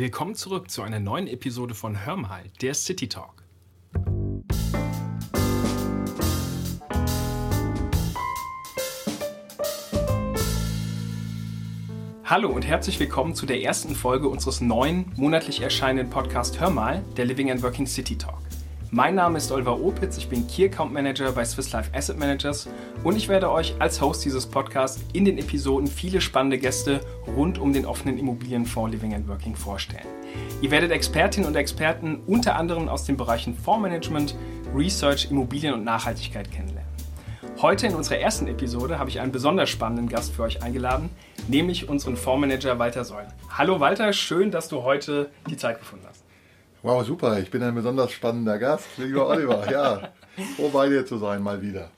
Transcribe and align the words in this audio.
Willkommen 0.00 0.34
zurück 0.34 0.70
zu 0.70 0.80
einer 0.80 0.98
neuen 0.98 1.26
Episode 1.26 1.74
von 1.74 2.06
Hör 2.06 2.16
mal, 2.16 2.44
der 2.62 2.72
City 2.72 3.06
Talk. 3.06 3.44
Hallo 12.24 12.48
und 12.48 12.62
herzlich 12.62 12.98
willkommen 12.98 13.34
zu 13.34 13.44
der 13.44 13.60
ersten 13.60 13.94
Folge 13.94 14.30
unseres 14.30 14.62
neuen 14.62 15.12
monatlich 15.16 15.60
erscheinenden 15.60 16.08
Podcast 16.08 16.58
Hör 16.58 16.70
mal, 16.70 17.04
der 17.18 17.26
Living 17.26 17.50
and 17.50 17.62
Working 17.62 17.86
City 17.86 18.16
Talk. 18.16 18.40
Mein 18.92 19.14
Name 19.14 19.38
ist 19.38 19.52
Oliver 19.52 19.80
Opitz, 19.80 20.18
ich 20.18 20.28
bin 20.28 20.48
Key 20.48 20.64
Account 20.64 20.92
Manager 20.92 21.30
bei 21.30 21.44
Swiss 21.44 21.70
Life 21.70 21.92
Asset 21.94 22.18
Managers 22.18 22.68
und 23.04 23.14
ich 23.16 23.28
werde 23.28 23.48
euch 23.48 23.76
als 23.78 24.00
Host 24.00 24.24
dieses 24.24 24.46
Podcasts 24.46 25.00
in 25.12 25.24
den 25.24 25.38
Episoden 25.38 25.86
viele 25.86 26.20
spannende 26.20 26.58
Gäste 26.58 26.98
rund 27.36 27.56
um 27.60 27.72
den 27.72 27.86
offenen 27.86 28.18
Immobilienfonds 28.18 28.90
Living 28.90 29.14
and 29.14 29.28
Working 29.28 29.54
vorstellen. 29.54 30.08
Ihr 30.60 30.72
werdet 30.72 30.90
Expertinnen 30.90 31.46
und 31.46 31.54
Experten 31.54 32.20
unter 32.26 32.56
anderem 32.56 32.88
aus 32.88 33.04
den 33.04 33.16
Bereichen 33.16 33.56
Fondsmanagement, 33.56 34.34
Research, 34.74 35.30
Immobilien 35.30 35.72
und 35.72 35.84
Nachhaltigkeit 35.84 36.50
kennenlernen. 36.50 36.90
Heute 37.62 37.86
in 37.86 37.94
unserer 37.94 38.18
ersten 38.18 38.48
Episode 38.48 38.98
habe 38.98 39.08
ich 39.08 39.20
einen 39.20 39.30
besonders 39.30 39.68
spannenden 39.68 40.08
Gast 40.08 40.34
für 40.34 40.42
euch 40.42 40.64
eingeladen, 40.64 41.10
nämlich 41.46 41.88
unseren 41.88 42.16
Fondsmanager 42.16 42.80
Walter 42.80 43.04
Säulen. 43.04 43.32
Hallo 43.50 43.78
Walter, 43.78 44.12
schön, 44.12 44.50
dass 44.50 44.68
du 44.68 44.82
heute 44.82 45.30
die 45.48 45.56
Zeit 45.56 45.78
gefunden 45.78 46.06
hast. 46.08 46.19
Wow, 46.82 47.04
super. 47.04 47.38
Ich 47.38 47.50
bin 47.50 47.62
ein 47.62 47.74
besonders 47.74 48.10
spannender 48.10 48.58
Gast, 48.58 48.86
lieber 48.96 49.28
Oliver. 49.28 49.66
Ja, 49.70 50.12
froh 50.56 50.70
bei 50.70 50.88
dir 50.88 51.04
zu 51.04 51.18
sein, 51.18 51.42
mal 51.42 51.60
wieder. 51.60 51.90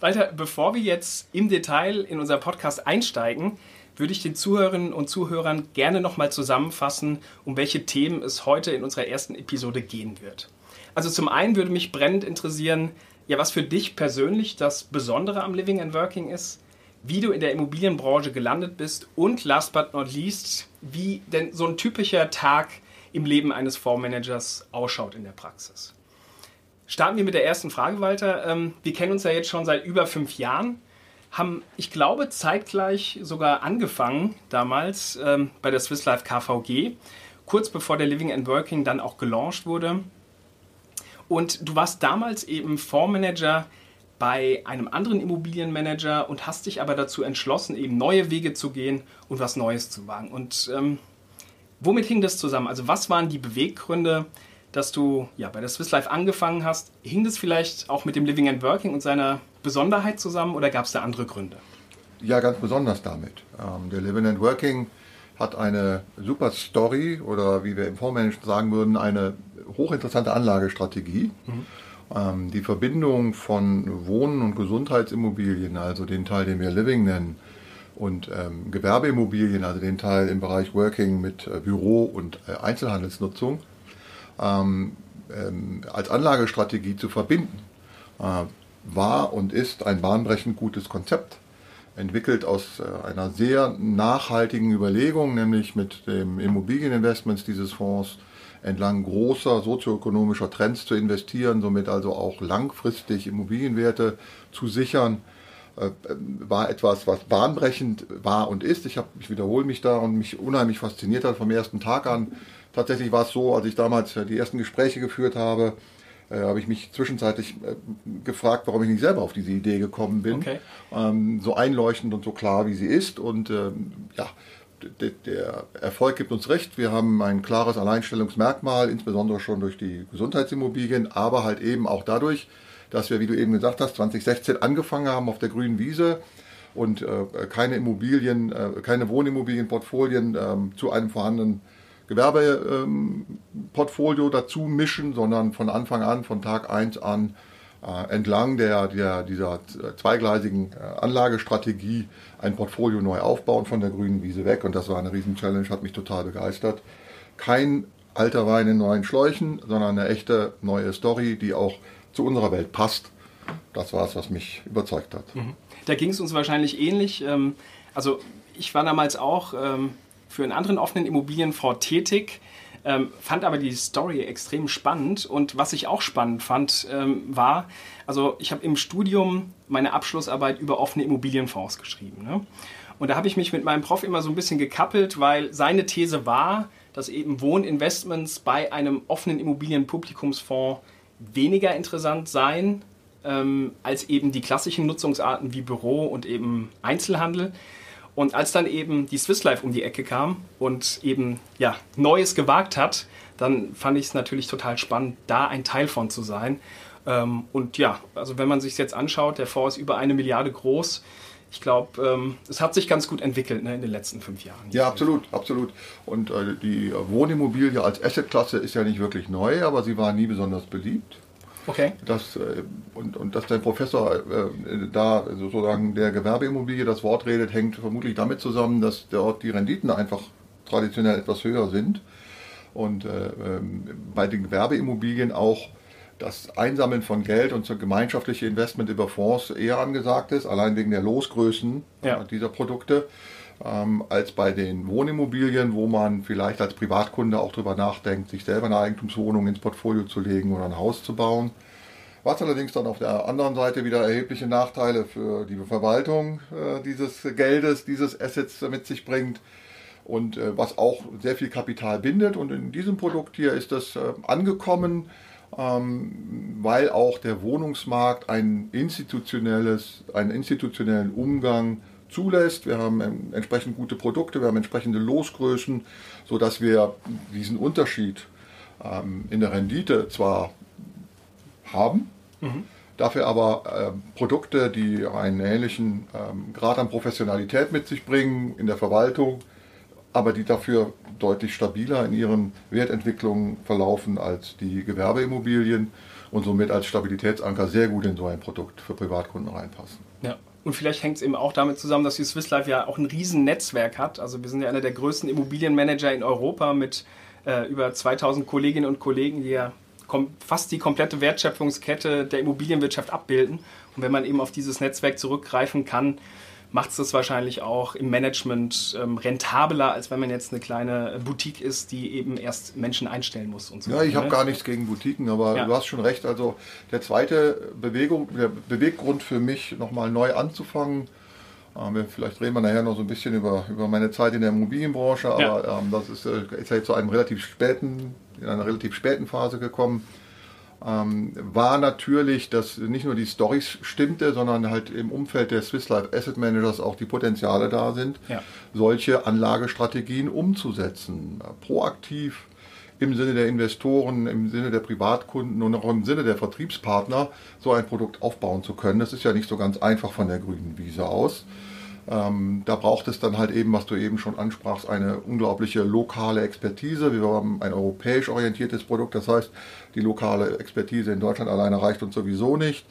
Walter, 0.00 0.32
bevor 0.36 0.74
wir 0.74 0.80
jetzt 0.80 1.28
im 1.32 1.48
Detail 1.48 2.00
in 2.00 2.18
unser 2.18 2.38
Podcast 2.38 2.84
einsteigen, 2.84 3.58
würde 3.96 4.12
ich 4.12 4.20
den 4.20 4.34
Zuhörerinnen 4.34 4.92
und 4.92 5.08
Zuhörern 5.08 5.68
gerne 5.72 6.00
nochmal 6.00 6.32
zusammenfassen, 6.32 7.18
um 7.44 7.56
welche 7.56 7.86
Themen 7.86 8.22
es 8.22 8.44
heute 8.44 8.72
in 8.72 8.82
unserer 8.82 9.06
ersten 9.06 9.36
Episode 9.36 9.82
gehen 9.82 10.20
wird. 10.20 10.48
Also 10.96 11.10
zum 11.10 11.28
einen 11.28 11.54
würde 11.54 11.70
mich 11.70 11.92
brennend 11.92 12.24
interessieren, 12.24 12.90
ja, 13.28 13.38
was 13.38 13.52
für 13.52 13.62
dich 13.62 13.94
persönlich 13.94 14.56
das 14.56 14.82
Besondere 14.82 15.44
am 15.44 15.54
Living 15.54 15.80
and 15.80 15.94
Working 15.94 16.30
ist, 16.30 16.60
wie 17.04 17.20
du 17.20 17.30
in 17.30 17.38
der 17.38 17.52
Immobilienbranche 17.52 18.32
gelandet 18.32 18.76
bist 18.76 19.06
und 19.14 19.44
last 19.44 19.72
but 19.72 19.94
not 19.94 20.12
least, 20.12 20.66
wie 20.80 21.22
denn 21.28 21.52
so 21.52 21.68
ein 21.68 21.76
typischer 21.76 22.30
Tag 22.30 22.68
im 23.12 23.24
Leben 23.24 23.52
eines 23.52 23.76
Fondsmanagers 23.76 24.68
ausschaut 24.72 25.14
in 25.14 25.24
der 25.24 25.32
Praxis. 25.32 25.94
Starten 26.86 27.16
wir 27.16 27.24
mit 27.24 27.34
der 27.34 27.44
ersten 27.44 27.70
Frage, 27.70 28.00
Walter. 28.00 28.46
Ähm, 28.46 28.74
wir 28.82 28.92
kennen 28.92 29.12
uns 29.12 29.24
ja 29.24 29.30
jetzt 29.30 29.48
schon 29.48 29.64
seit 29.64 29.84
über 29.84 30.06
fünf 30.06 30.38
Jahren, 30.38 30.80
haben, 31.30 31.62
ich 31.76 31.90
glaube, 31.90 32.30
zeitgleich 32.30 33.18
sogar 33.22 33.62
angefangen 33.62 34.34
damals 34.48 35.18
ähm, 35.22 35.50
bei 35.60 35.70
der 35.70 35.80
Swiss 35.80 36.06
Life 36.06 36.24
KVG, 36.24 36.92
kurz 37.44 37.68
bevor 37.68 37.98
der 37.98 38.06
Living 38.06 38.32
and 38.32 38.46
Working 38.46 38.84
dann 38.84 39.00
auch 39.00 39.18
gelauncht 39.18 39.66
wurde. 39.66 40.00
Und 41.28 41.68
du 41.68 41.76
warst 41.76 42.02
damals 42.02 42.44
eben 42.44 42.78
Fondsmanager 42.78 43.66
bei 44.18 44.62
einem 44.64 44.88
anderen 44.88 45.20
Immobilienmanager 45.20 46.28
und 46.28 46.46
hast 46.46 46.66
dich 46.66 46.80
aber 46.80 46.94
dazu 46.94 47.22
entschlossen, 47.22 47.76
eben 47.76 47.96
neue 47.98 48.30
Wege 48.30 48.54
zu 48.54 48.70
gehen 48.70 49.02
und 49.28 49.38
was 49.38 49.56
Neues 49.56 49.90
zu 49.90 50.06
wagen. 50.06 50.30
Und 50.30 50.70
ähm, 50.74 50.98
Womit 51.80 52.06
hing 52.06 52.20
das 52.20 52.38
zusammen? 52.38 52.66
Also 52.66 52.88
was 52.88 53.08
waren 53.08 53.28
die 53.28 53.38
Beweggründe, 53.38 54.26
dass 54.72 54.92
du 54.92 55.28
ja, 55.36 55.48
bei 55.48 55.60
der 55.60 55.68
Swiss 55.68 55.90
Life 55.90 56.10
angefangen 56.10 56.64
hast? 56.64 56.90
Hing 57.02 57.24
das 57.24 57.38
vielleicht 57.38 57.88
auch 57.88 58.04
mit 58.04 58.16
dem 58.16 58.24
Living 58.24 58.48
and 58.48 58.62
Working 58.62 58.92
und 58.92 59.00
seiner 59.00 59.40
Besonderheit 59.62 60.20
zusammen 60.20 60.54
oder 60.54 60.70
gab 60.70 60.84
es 60.86 60.92
da 60.92 61.02
andere 61.02 61.26
Gründe? 61.26 61.56
Ja, 62.20 62.40
ganz 62.40 62.58
besonders 62.58 63.02
damit. 63.02 63.42
Ähm, 63.58 63.90
der 63.90 64.00
Living 64.00 64.26
and 64.26 64.40
Working 64.40 64.88
hat 65.38 65.54
eine 65.54 66.02
super 66.16 66.50
Story 66.50 67.20
oder 67.20 67.62
wie 67.62 67.76
wir 67.76 67.86
im 67.86 67.96
Fondsmanagement 67.96 68.44
sagen 68.44 68.72
würden, 68.72 68.96
eine 68.96 69.34
hochinteressante 69.76 70.32
Anlagestrategie. 70.32 71.30
Mhm. 71.46 71.66
Ähm, 72.14 72.50
die 72.50 72.62
Verbindung 72.62 73.34
von 73.34 74.06
Wohnen 74.06 74.42
und 74.42 74.56
Gesundheitsimmobilien, 74.56 75.76
also 75.76 76.06
den 76.06 76.24
Teil, 76.24 76.46
den 76.46 76.58
wir 76.58 76.70
Living 76.70 77.04
nennen, 77.04 77.36
und 77.98 78.30
ähm, 78.32 78.70
Gewerbeimmobilien, 78.70 79.64
also 79.64 79.80
den 79.80 79.98
Teil 79.98 80.28
im 80.28 80.40
Bereich 80.40 80.72
Working 80.72 81.20
mit 81.20 81.46
äh, 81.48 81.58
Büro 81.58 82.04
und 82.04 82.38
äh, 82.46 82.52
Einzelhandelsnutzung, 82.52 83.58
ähm, 84.40 84.96
ähm, 85.34 85.82
als 85.92 86.08
Anlagestrategie 86.08 86.96
zu 86.96 87.08
verbinden, 87.08 87.58
äh, 88.20 88.44
war 88.84 89.32
und 89.32 89.52
ist 89.52 89.84
ein 89.84 90.00
bahnbrechend 90.00 90.56
gutes 90.56 90.88
Konzept, 90.88 91.38
entwickelt 91.96 92.44
aus 92.44 92.80
äh, 92.80 93.06
einer 93.06 93.30
sehr 93.30 93.74
nachhaltigen 93.78 94.70
Überlegung, 94.70 95.34
nämlich 95.34 95.74
mit 95.74 96.06
dem 96.06 96.38
Immobilieninvestments 96.38 97.44
dieses 97.44 97.72
Fonds 97.72 98.18
entlang 98.62 99.02
großer 99.02 99.62
sozioökonomischer 99.62 100.50
Trends 100.50 100.86
zu 100.86 100.94
investieren, 100.94 101.62
somit 101.62 101.88
also 101.88 102.14
auch 102.14 102.40
langfristig 102.40 103.26
Immobilienwerte 103.26 104.18
zu 104.52 104.68
sichern 104.68 105.18
war 106.40 106.70
etwas, 106.70 107.06
was 107.06 107.20
bahnbrechend 107.20 108.06
war 108.22 108.48
und 108.48 108.64
ist. 108.64 108.86
Ich, 108.86 108.98
hab, 108.98 109.08
ich 109.20 109.30
wiederhole 109.30 109.64
mich 109.64 109.80
da 109.80 109.98
und 109.98 110.16
mich 110.16 110.38
unheimlich 110.38 110.78
fasziniert 110.78 111.24
hat 111.24 111.36
vom 111.36 111.50
ersten 111.50 111.80
Tag 111.80 112.06
an. 112.06 112.32
Tatsächlich 112.72 113.12
war 113.12 113.22
es 113.22 113.30
so, 113.30 113.54
als 113.54 113.66
ich 113.66 113.74
damals 113.74 114.14
die 114.14 114.38
ersten 114.38 114.58
Gespräche 114.58 115.00
geführt 115.00 115.36
habe, 115.36 115.74
äh, 116.30 116.40
habe 116.40 116.60
ich 116.60 116.68
mich 116.68 116.92
zwischenzeitlich 116.92 117.54
äh, 117.64 117.74
gefragt, 118.24 118.66
warum 118.66 118.82
ich 118.82 118.90
nicht 118.90 119.00
selber 119.00 119.22
auf 119.22 119.32
diese 119.32 119.50
Idee 119.50 119.78
gekommen 119.78 120.22
bin. 120.22 120.36
Okay. 120.36 120.58
Ähm, 120.92 121.40
so 121.40 121.54
einleuchtend 121.54 122.12
und 122.12 122.24
so 122.24 122.32
klar, 122.32 122.66
wie 122.66 122.74
sie 122.74 122.86
ist. 122.86 123.18
Und 123.18 123.48
ähm, 123.50 123.92
ja, 124.16 124.28
der 125.24 125.64
Erfolg 125.80 126.16
gibt 126.16 126.30
uns 126.30 126.48
recht. 126.48 126.76
Wir 126.76 126.92
haben 126.92 127.22
ein 127.22 127.42
klares 127.42 127.76
Alleinstellungsmerkmal, 127.78 128.90
insbesondere 128.90 129.40
schon 129.40 129.60
durch 129.60 129.78
die 129.78 130.06
Gesundheitsimmobilien, 130.10 131.10
aber 131.10 131.44
halt 131.44 131.60
eben 131.60 131.88
auch 131.88 132.04
dadurch, 132.04 132.48
dass 132.90 133.10
wir, 133.10 133.20
wie 133.20 133.26
du 133.26 133.34
eben 133.34 133.52
gesagt 133.52 133.80
hast, 133.80 133.96
2016 133.96 134.62
angefangen 134.62 135.08
haben 135.08 135.28
auf 135.28 135.38
der 135.38 135.48
grünen 135.48 135.78
Wiese 135.78 136.20
und 136.74 137.02
äh, 137.02 137.26
keine 137.48 137.76
Immobilien, 137.76 138.52
äh, 138.52 138.70
keine 138.82 139.08
Wohnimmobilienportfolien 139.08 140.34
äh, 140.34 140.56
zu 140.76 140.92
einem 140.92 141.10
vorhandenen 141.10 141.60
Gewerbeportfolio 142.06 144.24
ähm, 144.24 144.32
dazu 144.32 144.60
mischen, 144.60 145.12
sondern 145.12 145.52
von 145.52 145.68
Anfang 145.68 146.02
an, 146.02 146.24
von 146.24 146.40
Tag 146.40 146.70
1 146.70 146.96
an, 146.98 147.34
äh, 147.82 148.12
entlang 148.12 148.56
der, 148.56 148.88
der, 148.88 149.22
dieser 149.22 149.60
zweigleisigen 149.96 150.70
äh, 150.72 151.00
Anlagestrategie 151.00 152.08
ein 152.38 152.56
Portfolio 152.56 153.00
neu 153.00 153.20
aufbauen 153.20 153.66
von 153.66 153.80
der 153.80 153.90
grünen 153.90 154.22
Wiese 154.22 154.44
weg. 154.44 154.64
Und 154.64 154.74
das 154.74 154.88
war 154.88 154.98
eine 154.98 155.12
Riesen-Challenge, 155.12 155.68
hat 155.68 155.82
mich 155.82 155.92
total 155.92 156.24
begeistert. 156.24 156.82
Kein 157.36 157.84
alter 158.14 158.46
Wein 158.46 158.66
in 158.66 158.78
neuen 158.78 159.04
Schläuchen, 159.04 159.60
sondern 159.60 159.96
eine 159.96 160.08
echte 160.08 160.54
neue 160.60 160.92
Story, 160.92 161.36
die 161.36 161.54
auch 161.54 161.74
zu 162.12 162.24
unserer 162.24 162.52
Welt 162.52 162.72
passt. 162.72 163.10
Das 163.72 163.92
war 163.92 164.04
es, 164.04 164.16
was 164.16 164.30
mich 164.30 164.62
überzeugt 164.66 165.14
hat. 165.14 165.34
Mhm. 165.34 165.54
Da 165.86 165.94
ging 165.94 166.10
es 166.10 166.20
uns 166.20 166.34
wahrscheinlich 166.34 166.80
ähnlich. 166.80 167.22
Ähm, 167.22 167.54
also 167.94 168.20
ich 168.54 168.74
war 168.74 168.84
damals 168.84 169.16
auch 169.16 169.54
ähm, 169.54 169.90
für 170.28 170.42
einen 170.42 170.52
anderen 170.52 170.78
offenen 170.78 171.06
Immobilienfonds 171.06 171.86
tätig. 171.86 172.40
Ähm, 172.84 173.08
fand 173.20 173.44
aber 173.44 173.58
die 173.58 173.72
Story 173.72 174.20
extrem 174.20 174.68
spannend 174.68 175.26
und 175.26 175.56
was 175.56 175.72
ich 175.72 175.88
auch 175.88 176.00
spannend 176.00 176.44
fand, 176.44 176.86
war, 177.26 177.68
also 178.06 178.36
ich 178.38 178.52
habe 178.52 178.64
im 178.64 178.76
Studium 178.76 179.52
meine 179.66 179.92
Abschlussarbeit 179.92 180.60
über 180.60 180.78
offene 180.78 181.04
Immobilienfonds 181.04 181.78
geschrieben. 181.78 182.24
Ne? 182.24 182.46
Und 182.98 183.08
da 183.08 183.16
habe 183.16 183.28
ich 183.28 183.36
mich 183.36 183.52
mit 183.52 183.64
meinem 183.64 183.82
Prof 183.82 184.02
immer 184.02 184.22
so 184.22 184.28
ein 184.28 184.34
bisschen 184.34 184.58
gekappelt, 184.58 185.20
weil 185.20 185.52
seine 185.52 185.86
These 185.86 186.26
war, 186.26 186.68
dass 186.92 187.08
eben 187.08 187.40
Wohninvestments 187.40 188.40
bei 188.40 188.72
einem 188.72 189.02
offenen 189.06 189.38
Immobilienpublikumsfonds 189.38 190.80
weniger 191.18 191.74
interessant 191.74 192.28
sein 192.28 192.82
ähm, 193.24 193.72
als 193.82 194.04
eben 194.04 194.32
die 194.32 194.40
klassischen 194.40 194.86
Nutzungsarten 194.86 195.52
wie 195.52 195.60
Büro 195.60 196.06
und 196.06 196.26
eben 196.26 196.70
Einzelhandel. 196.82 197.52
Und 198.14 198.34
als 198.34 198.50
dann 198.50 198.66
eben 198.66 199.06
die 199.06 199.18
Swiss 199.18 199.44
Life 199.44 199.64
um 199.64 199.72
die 199.72 199.82
Ecke 199.82 200.02
kam 200.02 200.42
und 200.58 201.00
eben 201.02 201.38
ja, 201.58 201.76
Neues 201.96 202.34
gewagt 202.34 202.76
hat, 202.76 203.06
dann 203.36 203.74
fand 203.74 203.96
ich 203.96 204.06
es 204.06 204.14
natürlich 204.14 204.48
total 204.48 204.76
spannend, 204.76 205.16
da 205.28 205.46
ein 205.46 205.62
Teil 205.62 205.86
von 205.86 206.10
zu 206.10 206.22
sein. 206.22 206.58
Ähm, 207.06 207.44
und 207.52 207.78
ja, 207.78 208.00
also 208.14 208.36
wenn 208.36 208.48
man 208.48 208.60
sich 208.60 208.76
jetzt 208.76 208.94
anschaut, 208.94 209.38
der 209.38 209.46
Fonds 209.46 209.76
ist 209.76 209.82
über 209.82 209.98
eine 209.98 210.14
Milliarde 210.14 210.50
groß 210.50 211.04
ich 211.50 211.60
glaube, 211.60 212.02
ähm, 212.02 212.36
es 212.48 212.60
hat 212.60 212.74
sich 212.74 212.88
ganz 212.88 213.08
gut 213.08 213.20
entwickelt 213.20 213.62
ne, 213.62 213.74
in 213.74 213.80
den 213.80 213.90
letzten 213.90 214.20
fünf 214.20 214.44
Jahren. 214.44 214.70
Ja, 214.70 214.88
absolut, 214.88 215.24
absolut. 215.32 215.72
Und 216.04 216.30
äh, 216.30 216.54
die 216.60 216.92
Wohnimmobilie 216.92 217.82
als 217.82 218.02
Assetklasse 218.02 218.58
ist 218.58 218.74
ja 218.74 218.84
nicht 218.84 218.98
wirklich 218.98 219.28
neu, 219.28 219.62
aber 219.62 219.82
sie 219.82 219.96
war 219.96 220.12
nie 220.12 220.26
besonders 220.26 220.66
beliebt. 220.66 221.16
Okay. 221.66 221.92
Das, 222.04 222.36
äh, 222.36 222.62
und, 222.94 223.16
und 223.16 223.34
dass 223.34 223.46
der 223.46 223.58
Professor 223.58 224.16
äh, 224.16 224.88
da 224.92 225.24
sozusagen 225.36 225.94
der 225.94 226.12
Gewerbeimmobilie 226.12 226.84
das 226.84 227.02
Wort 227.02 227.26
redet, 227.26 227.52
hängt 227.52 227.76
vermutlich 227.76 228.14
damit 228.14 228.40
zusammen, 228.40 228.80
dass 228.80 229.08
dort 229.08 229.42
die 229.42 229.50
Renditen 229.50 229.90
einfach 229.90 230.20
traditionell 230.66 231.18
etwas 231.18 231.44
höher 231.44 231.68
sind. 231.68 232.02
Und 232.74 233.04
äh, 233.04 233.28
ähm, 233.44 233.84
bei 234.14 234.26
den 234.26 234.44
Gewerbeimmobilien 234.44 235.32
auch 235.32 235.68
das 236.18 236.56
Einsammeln 236.56 237.02
von 237.02 237.22
Geld 237.22 237.52
und 237.52 237.68
das 237.68 237.78
gemeinschaftliche 237.78 238.46
Investment 238.46 238.90
über 238.90 239.08
Fonds 239.08 239.50
eher 239.50 239.78
angesagt 239.78 240.32
ist, 240.32 240.46
allein 240.46 240.76
wegen 240.76 240.90
der 240.90 241.02
Losgrößen 241.02 241.84
ja. 242.02 242.24
dieser 242.24 242.48
Produkte. 242.48 243.08
ähm, 243.64 244.04
als 244.08 244.32
bei 244.32 244.52
den 244.52 244.86
Wohnimmobilien, 244.86 245.74
wo 245.74 245.86
man 245.86 246.22
vielleicht 246.22 246.60
als 246.60 246.74
Privatkunde 246.74 247.40
auch 247.40 247.52
darüber 247.52 247.74
nachdenkt, 247.74 248.30
sich 248.30 248.44
selber 248.44 248.66
eine 248.66 248.78
Eigentumswohnung 248.78 249.46
ins 249.46 249.58
Portfolio 249.58 250.04
zu 250.04 250.20
legen 250.20 250.54
oder 250.54 250.64
ein 250.64 250.76
Haus 250.76 251.02
zu 251.02 251.16
bauen. 251.16 251.50
Was 252.24 252.42
allerdings 252.42 252.72
dann 252.72 252.86
auf 252.86 252.98
der 252.98 253.26
anderen 253.26 253.54
Seite 253.54 253.84
wieder 253.84 254.02
erhebliche 254.02 254.46
Nachteile 254.46 255.04
für 255.04 255.44
die 255.46 255.56
Verwaltung 255.56 256.40
äh, 256.52 256.82
dieses 256.82 257.22
Geldes, 257.36 257.84
dieses 257.84 258.20
Assets 258.20 258.60
mit 258.62 258.86
sich 258.86 259.04
bringt 259.04 259.40
und 260.04 260.36
äh, 260.36 260.56
was 260.56 260.78
auch 260.78 261.02
sehr 261.22 261.36
viel 261.36 261.48
Kapital 261.48 262.00
bindet. 262.00 262.36
Und 262.36 262.52
in 262.52 262.70
diesem 262.72 262.96
Produkt 262.96 263.36
hier 263.36 263.52
ist 263.52 263.72
das 263.72 263.96
äh, 263.96 264.00
angekommen, 264.26 265.10
weil 265.58 266.88
auch 266.90 267.18
der 267.18 267.42
Wohnungsmarkt 267.42 268.30
ein 268.30 268.68
institutionelles, 268.70 270.04
einen 270.14 270.30
institutionellen 270.30 271.12
Umgang 271.12 271.82
zulässt. 272.08 272.66
Wir 272.66 272.78
haben 272.78 273.00
ähm, 273.00 273.32
entsprechend 273.32 273.76
gute 273.76 273.96
Produkte, 273.96 274.40
wir 274.40 274.48
haben 274.48 274.56
entsprechende 274.56 275.00
Losgrößen, 275.00 275.84
sodass 276.26 276.60
wir 276.60 276.94
diesen 277.34 277.56
Unterschied 277.56 278.26
ähm, 278.82 279.24
in 279.30 279.40
der 279.40 279.52
Rendite 279.52 280.08
zwar 280.08 280.52
haben, 281.72 282.08
mhm. 282.40 282.62
dafür 282.96 283.26
aber 283.26 283.94
äh, 283.94 284.16
Produkte, 284.16 284.70
die 284.70 285.06
einen 285.06 285.40
ähnlichen 285.40 286.06
ähm, 286.14 286.52
Grad 286.52 286.78
an 286.78 286.88
Professionalität 286.88 287.72
mit 287.72 287.88
sich 287.88 288.04
bringen 288.04 288.54
in 288.58 288.66
der 288.66 288.76
Verwaltung, 288.76 289.40
aber 290.12 290.32
die 290.32 290.44
dafür 290.44 290.92
deutlich 291.18 291.54
stabiler 291.54 292.04
in 292.04 292.12
ihren 292.12 292.52
Wertentwicklungen 292.70 293.56
verlaufen 293.64 294.18
als 294.18 294.56
die 294.56 294.84
Gewerbeimmobilien 294.84 295.90
und 296.30 296.44
somit 296.44 296.70
als 296.70 296.86
Stabilitätsanker 296.86 297.68
sehr 297.68 297.88
gut 297.88 298.06
in 298.06 298.16
so 298.16 298.26
ein 298.26 298.40
Produkt 298.40 298.80
für 298.80 298.94
Privatkunden 298.94 299.54
reinpassen. 299.54 299.98
Ja. 300.22 300.36
Und 300.64 300.74
vielleicht 300.74 301.02
hängt 301.02 301.16
es 301.16 301.22
eben 301.22 301.34
auch 301.34 301.52
damit 301.52 301.78
zusammen, 301.78 302.04
dass 302.04 302.16
die 302.16 302.24
Swiss 302.24 302.50
Life 302.50 302.68
ja 302.68 302.86
auch 302.86 302.98
ein 302.98 303.06
Riesennetzwerk 303.06 303.96
hat. 303.96 304.20
Also 304.20 304.42
wir 304.42 304.50
sind 304.50 304.60
ja 304.60 304.68
einer 304.68 304.80
der 304.82 304.92
größten 304.92 305.28
Immobilienmanager 305.28 306.12
in 306.12 306.22
Europa 306.22 306.74
mit 306.74 307.06
äh, 307.46 307.66
über 307.68 307.94
2000 307.94 308.46
Kolleginnen 308.46 308.86
und 308.86 308.98
Kollegen, 308.98 309.42
die 309.42 309.50
ja 309.50 309.72
fast 310.44 310.72
die 310.72 310.78
komplette 310.78 311.20
Wertschöpfungskette 311.20 312.26
der 312.26 312.40
Immobilienwirtschaft 312.40 313.12
abbilden. 313.12 313.60
Und 313.96 314.02
wenn 314.02 314.12
man 314.12 314.24
eben 314.24 314.40
auf 314.40 314.50
dieses 314.50 314.80
Netzwerk 314.80 315.18
zurückgreifen 315.18 315.84
kann, 315.84 316.18
macht 316.70 316.90
es 316.90 316.96
das 316.96 317.14
wahrscheinlich 317.14 317.62
auch 317.62 317.94
im 317.94 318.10
Management 318.10 318.98
ähm, 319.00 319.16
rentabler, 319.16 319.92
als 319.92 320.10
wenn 320.10 320.20
man 320.20 320.30
jetzt 320.30 320.52
eine 320.52 320.60
kleine 320.60 321.18
Boutique 321.24 321.60
ist, 321.60 321.92
die 321.92 322.12
eben 322.14 322.36
erst 322.36 322.76
Menschen 322.76 323.08
einstellen 323.08 323.48
muss 323.48 323.70
und 323.70 323.82
so. 323.82 323.90
Ja, 323.90 324.02
ich 324.02 324.14
habe 324.14 324.26
ne? 324.26 324.32
gar 324.32 324.44
nichts 324.44 324.64
gegen 324.64 324.86
Boutiquen, 324.86 325.28
aber 325.30 325.56
ja. 325.56 325.64
du 325.64 325.74
hast 325.74 325.86
schon 325.86 326.00
recht. 326.00 326.26
Also 326.26 326.56
der 326.92 327.00
zweite 327.00 327.72
Bewegung, 327.80 328.28
der 328.36 328.50
Beweggrund 328.68 329.22
für 329.22 329.40
mich, 329.40 329.76
nochmal 329.78 330.10
neu 330.10 330.34
anzufangen, 330.34 331.08
ähm, 331.76 332.04
vielleicht 332.08 332.40
reden 332.40 332.54
wir 332.54 332.60
nachher 332.60 332.82
noch 332.82 332.96
so 332.96 333.02
ein 333.02 333.06
bisschen 333.06 333.34
über, 333.34 333.64
über 333.70 333.88
meine 333.88 334.10
Zeit 334.10 334.34
in 334.34 334.42
der 334.42 334.50
Immobilienbranche, 334.50 335.30
aber 335.30 335.64
ja. 335.64 335.78
ähm, 335.78 335.90
das 335.90 336.08
ist, 336.10 336.26
äh, 336.26 336.60
ist 336.60 336.70
ja 336.70 336.82
zu 336.82 336.94
einem 336.94 337.08
relativ 337.08 337.44
späten, 337.44 338.14
in 338.40 338.46
einer 338.46 338.66
relativ 338.66 338.94
späten 338.94 339.26
Phase 339.26 339.58
gekommen 339.58 340.06
ähm, 340.84 341.32
war 341.36 341.78
natürlich, 341.78 342.50
dass 342.50 342.78
nicht 342.78 343.04
nur 343.04 343.14
die 343.14 343.26
Storys 343.26 343.78
stimmte, 343.82 344.32
sondern 344.32 344.70
halt 344.70 344.90
im 344.90 345.10
Umfeld 345.10 345.50
der 345.50 345.62
Swiss 345.62 345.88
Life 345.88 346.10
Asset 346.12 346.36
Managers 346.36 346.80
auch 346.80 346.96
die 346.96 347.04
Potenziale 347.04 347.68
da 347.68 347.92
sind, 347.92 348.20
ja. 348.28 348.42
solche 348.74 349.26
Anlagestrategien 349.26 350.28
umzusetzen. 350.28 351.40
Proaktiv 351.60 352.44
im 353.00 353.14
Sinne 353.14 353.34
der 353.34 353.46
Investoren, 353.46 354.26
im 354.26 354.50
Sinne 354.50 354.70
der 354.70 354.80
Privatkunden 354.80 355.62
und 355.62 355.74
auch 355.74 355.88
im 355.88 356.04
Sinne 356.04 356.24
der 356.24 356.36
Vertriebspartner 356.36 357.28
so 357.60 357.72
ein 357.72 357.86
Produkt 357.86 358.22
aufbauen 358.22 358.62
zu 358.62 358.74
können. 358.74 358.98
Das 358.98 359.12
ist 359.12 359.24
ja 359.24 359.32
nicht 359.32 359.48
so 359.48 359.56
ganz 359.56 359.78
einfach 359.78 360.12
von 360.12 360.28
der 360.28 360.38
grünen 360.38 360.74
Wiese 360.76 361.06
aus. 361.06 361.44
Ähm, 362.10 362.62
da 362.64 362.76
braucht 362.76 363.06
es 363.08 363.20
dann 363.20 363.36
halt 363.36 363.50
eben, 363.50 363.72
was 363.72 363.84
du 363.84 363.94
eben 363.94 364.16
schon 364.16 364.38
ansprachst, 364.38 364.88
eine 364.88 365.18
unglaubliche 365.18 365.82
lokale 365.82 366.40
Expertise. 366.42 367.12
Wir 367.12 367.28
haben 367.28 367.60
ein 367.60 367.74
europäisch 367.74 368.30
orientiertes 368.30 368.84
Produkt, 368.84 369.14
das 369.14 369.28
heißt, 369.28 369.50
die 369.94 370.00
lokale 370.00 370.58
Expertise 370.58 371.12
in 371.12 371.20
Deutschland 371.20 371.50
alleine 371.50 371.82
reicht 371.82 372.02
uns 372.02 372.14
sowieso 372.14 372.56
nicht. 372.56 372.86